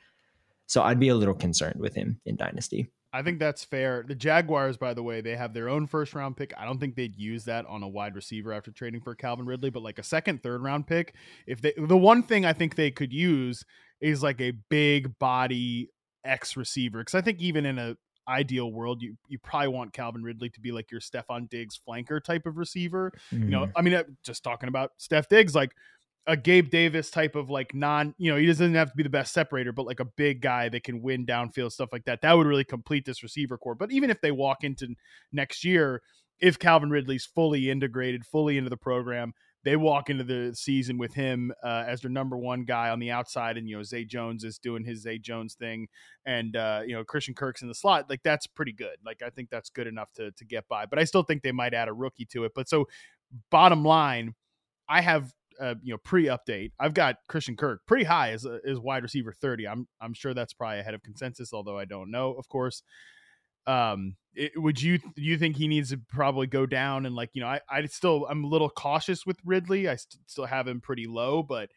So 0.67 0.83
I'd 0.83 0.99
be 0.99 1.09
a 1.09 1.15
little 1.15 1.33
concerned 1.33 1.79
with 1.79 1.95
him 1.95 2.21
in 2.25 2.35
Dynasty. 2.35 2.91
I 3.11 3.23
think 3.23 3.39
that's 3.39 3.63
fair. 3.63 4.05
The 4.07 4.13
Jaguars, 4.13 4.77
by 4.77 4.93
the 4.93 5.01
way, 5.01 5.21
they 5.21 5.35
have 5.35 5.53
their 5.53 5.67
own 5.67 5.87
first 5.87 6.13
round 6.13 6.37
pick. 6.37 6.53
I 6.55 6.65
don't 6.65 6.79
think 6.79 6.95
they'd 6.95 7.15
use 7.15 7.45
that 7.45 7.65
on 7.65 7.81
a 7.81 7.87
wide 7.87 8.15
receiver 8.15 8.53
after 8.53 8.71
trading 8.71 9.01
for 9.01 9.15
Calvin 9.15 9.47
Ridley, 9.47 9.71
but 9.71 9.81
like 9.81 9.97
a 9.97 10.03
second, 10.03 10.43
third 10.43 10.61
round 10.61 10.85
pick. 10.85 11.15
If 11.47 11.61
they, 11.61 11.73
the 11.75 11.97
one 11.97 12.21
thing 12.21 12.45
I 12.45 12.53
think 12.53 12.75
they 12.75 12.91
could 12.91 13.11
use 13.11 13.65
is 13.99 14.21
like 14.21 14.39
a 14.39 14.53
big 14.69 15.17
body 15.17 15.89
X 16.23 16.57
receiver, 16.57 16.99
because 16.99 17.15
I 17.15 17.21
think 17.21 17.41
even 17.41 17.65
in 17.65 17.79
a 17.79 17.95
ideal 18.27 18.71
world, 18.71 19.01
you 19.01 19.15
you 19.27 19.39
probably 19.39 19.69
want 19.69 19.93
Calvin 19.93 20.23
Ridley 20.23 20.49
to 20.49 20.59
be 20.59 20.71
like 20.71 20.91
your 20.91 21.01
Stefon 21.01 21.49
Diggs 21.49 21.79
flanker 21.87 22.23
type 22.23 22.45
of 22.45 22.57
receiver. 22.57 23.11
You 23.31 23.49
know, 23.49 23.67
I 23.75 23.81
mean, 23.81 23.93
uh, 23.93 24.03
just 24.23 24.43
talking 24.43 24.69
about 24.69 24.91
Steph 24.97 25.29
Diggs, 25.29 25.55
like 25.55 25.71
a 26.27 26.37
Gabe 26.37 26.69
Davis 26.69 27.09
type 27.09 27.35
of 27.35 27.49
like 27.49 27.73
non, 27.73 28.13
you 28.17 28.31
know, 28.31 28.37
he 28.37 28.45
doesn't 28.45 28.75
have 28.75 28.91
to 28.91 28.95
be 28.95 29.03
the 29.03 29.09
best 29.09 29.33
separator, 29.33 29.71
but 29.71 29.87
like 29.87 29.99
a 29.99 30.05
big 30.05 30.41
guy 30.41 30.69
that 30.69 30.83
can 30.83 31.01
win 31.01 31.25
downfield 31.25 31.71
stuff 31.71 31.89
like 31.91 32.05
that. 32.05 32.21
That 32.21 32.33
would 32.33 32.45
really 32.45 32.63
complete 32.63 33.03
this 33.05 33.23
receiver 33.23 33.57
corps. 33.57 33.75
But 33.75 33.91
even 33.91 34.09
if 34.09 34.21
they 34.21 34.31
walk 34.31 34.63
into 34.63 34.93
next 35.31 35.65
year, 35.65 36.01
if 36.39 36.59
Calvin 36.59 36.91
Ridley's 36.91 37.25
fully 37.25 37.69
integrated, 37.69 38.25
fully 38.25 38.57
into 38.57 38.69
the 38.69 38.77
program, 38.77 39.33
they 39.63 39.75
walk 39.75 40.09
into 40.09 40.23
the 40.23 40.53
season 40.55 40.97
with 40.97 41.13
him 41.13 41.51
uh, 41.63 41.83
as 41.87 42.01
their 42.01 42.11
number 42.11 42.37
one 42.37 42.63
guy 42.63 42.89
on 42.89 42.99
the 42.99 43.11
outside, 43.11 43.57
and 43.57 43.67
you 43.67 43.77
know 43.77 43.83
Zay 43.83 44.05
Jones 44.05 44.43
is 44.43 44.57
doing 44.57 44.83
his 44.83 45.01
Zay 45.01 45.17
Jones 45.17 45.55
thing, 45.55 45.87
and 46.25 46.55
uh, 46.55 46.81
you 46.85 46.93
know 46.93 47.03
Christian 47.03 47.33
Kirk's 47.33 47.61
in 47.61 47.67
the 47.67 47.75
slot. 47.75 48.09
Like 48.09 48.23
that's 48.23 48.47
pretty 48.47 48.71
good. 48.71 48.97
Like 49.05 49.21
I 49.21 49.29
think 49.29 49.49
that's 49.49 49.69
good 49.69 49.87
enough 49.87 50.11
to 50.13 50.31
to 50.31 50.45
get 50.45 50.67
by. 50.67 50.85
But 50.85 50.99
I 50.99 51.03
still 51.03 51.23
think 51.23 51.43
they 51.43 51.51
might 51.51 51.73
add 51.73 51.89
a 51.89 51.93
rookie 51.93 52.25
to 52.31 52.45
it. 52.45 52.53
But 52.55 52.69
so 52.69 52.87
bottom 53.51 53.83
line, 53.83 54.33
I 54.87 55.01
have 55.01 55.33
uh, 55.59 55.75
you 55.83 55.93
know 55.93 55.97
pre-update. 56.03 56.71
I've 56.79 56.93
got 56.93 57.17
Christian 57.27 57.57
Kirk 57.57 57.81
pretty 57.85 58.05
high 58.05 58.31
as 58.31 58.45
as 58.45 58.79
wide 58.79 59.03
receiver 59.03 59.33
thirty. 59.33 59.67
I'm 59.67 59.87
I'm 59.99 60.13
sure 60.13 60.33
that's 60.33 60.53
probably 60.53 60.79
ahead 60.79 60.93
of 60.93 61.03
consensus, 61.03 61.53
although 61.53 61.77
I 61.77 61.85
don't 61.85 62.11
know, 62.11 62.33
of 62.33 62.47
course. 62.47 62.81
Um, 63.67 64.15
it, 64.35 64.53
would 64.55 64.81
you 64.81 64.97
do 64.97 65.21
you 65.21 65.37
think 65.37 65.57
he 65.57 65.67
needs 65.67 65.89
to 65.89 65.97
probably 65.97 66.47
go 66.47 66.65
down 66.65 67.05
and 67.05 67.15
like 67.15 67.31
you 67.33 67.41
know 67.41 67.47
I 67.47 67.61
I 67.69 67.85
still 67.87 68.25
I'm 68.29 68.43
a 68.43 68.47
little 68.47 68.69
cautious 68.69 69.25
with 69.25 69.37
Ridley. 69.43 69.87
I 69.87 69.95
st- 69.95 70.21
still 70.27 70.45
have 70.45 70.67
him 70.67 70.81
pretty 70.81 71.07
low, 71.07 71.43
but 71.43 71.69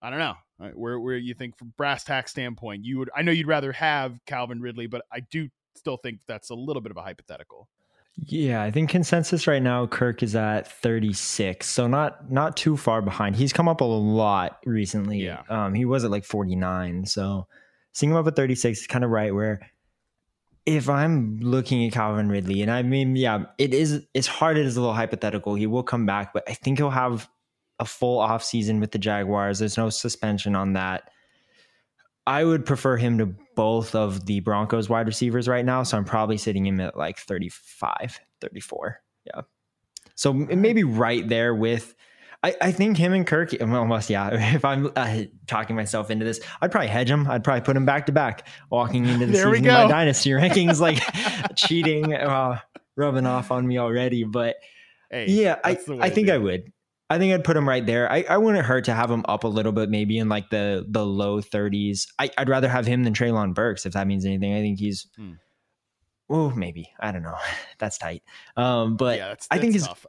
I 0.00 0.10
don't 0.10 0.18
know 0.18 0.34
right, 0.58 0.76
where 0.76 0.98
where 1.00 1.16
you 1.16 1.34
think 1.34 1.56
from 1.56 1.72
brass 1.76 2.04
tack 2.04 2.28
standpoint 2.28 2.84
you 2.84 2.98
would. 2.98 3.10
I 3.16 3.22
know 3.22 3.32
you'd 3.32 3.46
rather 3.46 3.72
have 3.72 4.18
Calvin 4.26 4.60
Ridley, 4.60 4.86
but 4.86 5.02
I 5.12 5.20
do 5.20 5.48
still 5.74 5.96
think 5.96 6.18
that's 6.26 6.50
a 6.50 6.54
little 6.54 6.82
bit 6.82 6.90
of 6.90 6.96
a 6.96 7.02
hypothetical. 7.02 7.68
Yeah, 8.26 8.62
I 8.62 8.70
think 8.70 8.90
consensus 8.90 9.46
right 9.46 9.62
now 9.62 9.86
Kirk 9.86 10.22
is 10.22 10.36
at 10.36 10.70
36. 10.70 11.66
So 11.66 11.86
not 11.86 12.30
not 12.30 12.56
too 12.56 12.76
far 12.76 13.00
behind. 13.00 13.36
He's 13.36 13.52
come 13.52 13.68
up 13.68 13.80
a 13.80 13.84
lot 13.84 14.58
recently. 14.66 15.24
Yeah. 15.24 15.42
Um 15.48 15.74
he 15.74 15.84
was 15.84 16.04
at 16.04 16.10
like 16.10 16.24
49. 16.24 17.06
So 17.06 17.46
seeing 17.92 18.10
him 18.10 18.18
up 18.18 18.26
at 18.26 18.36
36 18.36 18.80
is 18.80 18.86
kind 18.86 19.04
of 19.04 19.10
right 19.10 19.34
where 19.34 19.60
if 20.64 20.88
I'm 20.88 21.40
looking 21.40 21.84
at 21.86 21.92
Calvin 21.92 22.28
Ridley, 22.28 22.62
and 22.62 22.70
I 22.70 22.82
mean, 22.82 23.16
yeah, 23.16 23.44
it 23.58 23.74
is 23.74 24.06
it's 24.14 24.26
hard, 24.26 24.58
it 24.58 24.66
is 24.66 24.76
a 24.76 24.80
little 24.80 24.94
hypothetical. 24.94 25.54
He 25.54 25.66
will 25.66 25.82
come 25.82 26.06
back, 26.06 26.32
but 26.32 26.44
I 26.48 26.54
think 26.54 26.78
he'll 26.78 26.90
have 26.90 27.28
a 27.78 27.84
full 27.84 28.18
off 28.18 28.44
season 28.44 28.80
with 28.80 28.92
the 28.92 28.98
Jaguars. 28.98 29.58
There's 29.58 29.76
no 29.76 29.90
suspension 29.90 30.54
on 30.54 30.74
that. 30.74 31.10
I 32.26 32.44
would 32.44 32.64
prefer 32.64 32.96
him 32.96 33.18
to 33.18 33.34
both 33.56 33.96
of 33.96 34.26
the 34.26 34.40
Broncos 34.40 34.88
wide 34.88 35.06
receivers 35.06 35.48
right 35.48 35.64
now. 35.64 35.82
So 35.82 35.96
I'm 35.96 36.04
probably 36.04 36.36
sitting 36.36 36.64
him 36.64 36.80
at 36.80 36.96
like 36.96 37.18
35, 37.18 38.20
34. 38.40 39.00
Yeah. 39.26 39.40
So 40.14 40.32
maybe 40.32 40.84
right 40.84 41.28
there 41.28 41.54
with, 41.54 41.96
I, 42.44 42.56
I 42.60 42.72
think 42.72 42.96
him 42.96 43.12
and 43.12 43.26
Kirk, 43.26 43.50
almost, 43.60 44.10
yeah. 44.10 44.30
If 44.54 44.64
I'm 44.64 44.90
uh, 44.96 45.22
talking 45.46 45.76
myself 45.76 46.10
into 46.10 46.24
this, 46.24 46.40
I'd 46.60 46.72
probably 46.72 46.88
hedge 46.88 47.08
him. 47.10 47.28
I'd 47.30 47.44
probably 47.44 47.60
put 47.60 47.76
him 47.76 47.86
back 47.86 48.06
to 48.06 48.12
back 48.12 48.46
walking 48.70 49.06
into 49.06 49.26
the 49.26 49.32
season 49.34 49.64
my 49.84 49.88
dynasty 49.88 50.30
rankings, 50.30 50.80
like 50.80 50.98
cheating, 51.56 52.14
uh, 52.14 52.58
rubbing 52.96 53.26
off 53.26 53.50
on 53.52 53.66
me 53.66 53.78
already. 53.78 54.24
But 54.24 54.56
Hey, 55.10 55.26
yeah, 55.28 55.58
I, 55.62 55.74
that's 55.74 55.88
I 55.88 56.10
think 56.10 56.30
I 56.30 56.38
would. 56.38 56.72
I 57.10 57.18
think 57.18 57.34
I'd 57.34 57.44
put 57.44 57.56
him 57.58 57.68
right 57.68 57.84
there. 57.84 58.10
I, 58.10 58.24
I 58.28 58.38
wouldn't 58.38 58.64
hurt 58.64 58.84
to 58.86 58.94
have 58.94 59.10
him 59.10 59.22
up 59.28 59.44
a 59.44 59.48
little 59.48 59.72
bit, 59.72 59.90
maybe 59.90 60.16
in 60.16 60.30
like 60.30 60.48
the 60.48 60.86
the 60.88 61.04
low 61.04 61.40
30s. 61.42 62.06
I, 62.18 62.30
I'd 62.38 62.48
rather 62.48 62.68
have 62.70 62.86
him 62.86 63.04
than 63.04 63.12
Treylon 63.12 63.52
Burks, 63.54 63.84
if 63.84 63.92
that 63.92 64.06
means 64.06 64.24
anything. 64.24 64.54
I 64.54 64.60
think 64.60 64.78
he's, 64.78 65.06
Hmm. 65.16 65.32
oh, 66.30 66.50
maybe. 66.50 66.90
I 66.98 67.12
don't 67.12 67.22
know. 67.22 67.36
That's 67.78 67.98
tight. 67.98 68.22
Um, 68.56 68.96
but 68.96 69.18
yeah, 69.18 69.28
that's, 69.28 69.46
I 69.50 69.58
think 69.58 69.74
that's 69.74 69.84
he's 69.84 69.88
tough. 69.88 70.06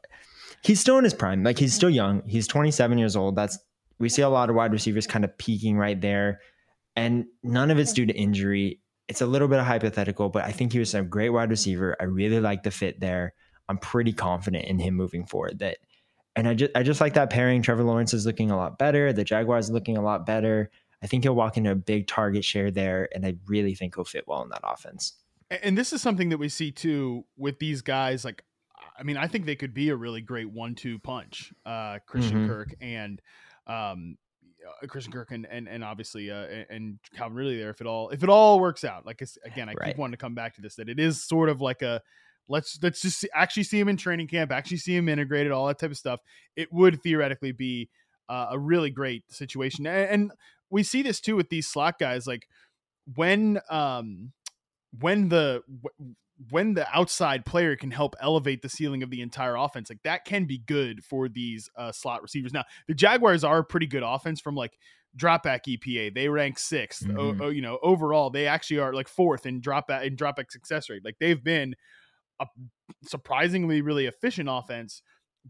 He's 0.64 0.80
still 0.80 0.98
in 0.98 1.04
his 1.04 1.14
prime. 1.14 1.44
Like 1.44 1.60
he's 1.60 1.74
still 1.74 1.90
young. 1.90 2.24
He's 2.28 2.48
27 2.48 2.98
years 2.98 3.16
old. 3.16 3.36
That's 3.36 3.60
we 4.00 4.10
see 4.10 4.22
a 4.22 4.30
lot 4.30 4.50
of 4.50 4.56
wide 4.56 4.72
receivers 4.72 5.06
kind 5.06 5.24
of 5.24 5.38
peaking 5.38 5.78
right 5.78 6.00
there, 6.00 6.42
and 6.96 7.26
none 7.44 7.72
of 7.72 7.78
it's 7.78 7.94
due 7.94 8.06
to 8.06 8.14
injury. 8.14 8.82
It's 9.08 9.22
a 9.22 9.26
little 9.26 9.48
bit 9.48 9.60
of 9.60 9.66
hypothetical, 9.66 10.30
but 10.30 10.46
I 10.46 10.52
think 10.52 10.74
he 10.74 10.80
was 10.80 10.94
a 10.94 11.04
great 11.04 11.30
wide 11.30 11.50
receiver. 11.50 11.96
I 12.00 12.06
really 12.06 12.40
like 12.40 12.64
the 12.64 12.72
fit 12.72 13.00
there. 13.00 13.34
I'm 13.70 13.78
pretty 13.78 14.14
confident 14.14 14.66
in 14.66 14.80
him 14.80 14.96
moving 14.96 15.26
forward. 15.26 15.60
That, 15.60 15.78
and 16.36 16.48
I 16.48 16.54
just 16.54 16.72
I 16.76 16.84
just 16.84 17.02
like 17.02 17.14
that 17.14 17.30
pairing. 17.30 17.62
Trevor 17.62 17.84
Lawrence 17.84 18.14
is 18.14 18.26
looking 18.26 18.52
a 18.52 18.58
lot 18.58 18.78
better. 18.78 19.14
The 19.14 19.24
Jaguars 19.24 19.70
looking 19.70 19.98
a 19.98 20.02
lot 20.04 20.26
better. 20.26 20.72
I 21.02 21.08
think 21.08 21.24
he'll 21.24 21.36
walk 21.36 21.58
into 21.58 21.72
a 21.72 21.76
big 21.76 22.08
target 22.08 22.46
share 22.46 22.72
there, 22.72 23.10
and 23.14 23.26
I 23.26 23.36
really 23.46 23.76
think 23.76 23.96
he'll 23.96 24.06
fit 24.06 24.26
well 24.26 24.42
in 24.42 24.50
that 24.50 24.62
offense. 24.64 25.14
And 25.62 25.78
this 25.78 25.94
is 25.94 26.02
something 26.02 26.30
that 26.30 26.38
we 26.38 26.50
see 26.50 26.72
too 26.72 27.26
with 27.38 27.60
these 27.60 27.82
guys 27.82 28.26
like 28.26 28.44
i 29.04 29.06
mean 29.06 29.18
i 29.18 29.28
think 29.28 29.46
they 29.46 29.56
could 29.56 29.74
be 29.74 29.90
a 29.90 29.96
really 29.96 30.22
great 30.22 30.50
one-two 30.50 30.98
punch 31.00 31.54
uh 31.66 32.00
christian 32.08 32.40
Mhm. 32.40 32.48
kirk 32.48 32.74
and 32.82 33.22
um 33.68 34.18
uh, 34.66 34.88
christian 34.88 35.12
kirk 35.12 35.32
and 35.32 35.46
and, 35.46 35.68
and 35.68 35.84
obviously 35.84 36.32
uh 36.32 36.46
and- 36.70 36.98
calvin 37.14 37.36
ridley 37.36 37.58
there 37.58 37.70
if 37.70 37.82
it 37.82 37.88
all 37.88 38.10
if 38.10 38.24
it 38.24 38.30
all 38.30 38.60
works 38.62 38.86
out 38.86 39.06
like 39.06 39.22
again 39.44 39.68
i 39.68 39.74
Right. 39.74 39.90
keep 39.90 39.98
wanting 39.98 40.14
to 40.14 40.18
come 40.18 40.34
back 40.34 40.56
to 40.56 40.62
this 40.62 40.76
that 40.76 40.88
it 40.88 41.00
is 41.00 41.22
sort 41.22 41.50
of 41.50 41.60
like 41.60 41.82
a 41.82 42.02
let's 42.48 42.80
let's 42.82 43.02
just 43.02 43.20
see, 43.20 43.30
actually 43.34 43.64
see 43.64 43.80
him 43.80 43.90
in 43.90 43.98
training 43.98 44.28
camp 44.28 44.52
actually 44.52 44.78
see 44.78 44.96
him 44.96 45.10
integrated 45.10 45.52
all 45.52 45.68
that 45.68 45.80
type 45.80 45.92
of 45.92 45.98
stuff 45.98 46.22
it 46.56 46.72
would 46.72 47.02
theoretically 47.04 47.52
be 47.52 47.90
uh, 48.30 48.48
a 48.52 48.60
really 48.60 48.90
great 48.90 49.24
situation 49.30 49.86
and, 49.86 50.10
and 50.10 50.32
we 50.70 50.82
see 50.82 51.02
this 51.02 51.20
too 51.20 51.36
with 51.36 51.50
these 51.50 51.68
slot 51.68 52.00
guys 52.00 52.26
like 52.26 52.48
when 53.16 53.60
um 53.70 54.32
when 55.00 55.28
the 55.30 55.62
when 56.50 56.74
the 56.74 56.88
outside 56.96 57.46
player 57.46 57.76
can 57.76 57.92
help 57.92 58.16
elevate 58.20 58.62
the 58.62 58.70
ceiling 58.70 59.04
of 59.04 59.10
the 59.10 59.22
entire 59.22 59.56
offense 59.56 59.90
like 59.90 60.02
that 60.04 60.26
can 60.26 60.46
be 60.46 60.58
good 60.58 61.04
for 61.04 61.30
these 61.30 61.70
uh, 61.78 61.92
slot 61.92 62.22
receivers. 62.22 62.52
Now 62.54 62.64
the 62.88 62.94
jaguars 62.96 63.44
are 63.44 63.60
a 63.60 63.64
pretty 63.64 63.88
good 63.88 64.04
offense 64.04 64.42
from 64.42 64.56
like 64.56 64.78
dropback 65.16 65.62
epa 65.68 66.14
they 66.14 66.28
rank 66.30 66.58
6th 66.58 67.04
Mhm. 67.04 67.18
O- 67.42 67.46
o- 67.46 67.50
you 67.50 67.62
know 67.62 67.78
overall 67.84 68.32
they 68.32 68.48
actually 68.48 68.80
are 68.80 68.94
like 68.94 69.08
fourth 69.08 69.46
in 69.46 69.62
dropback 69.62 70.04
in 70.06 70.16
dropback 70.16 70.52
success 70.52 70.90
rate. 70.90 71.06
Like 71.06 71.18
they've 71.20 71.44
been 71.44 71.76
a 72.40 72.48
surprisingly 73.06 73.82
really 73.82 74.06
efficient 74.06 74.50
offense 74.52 75.02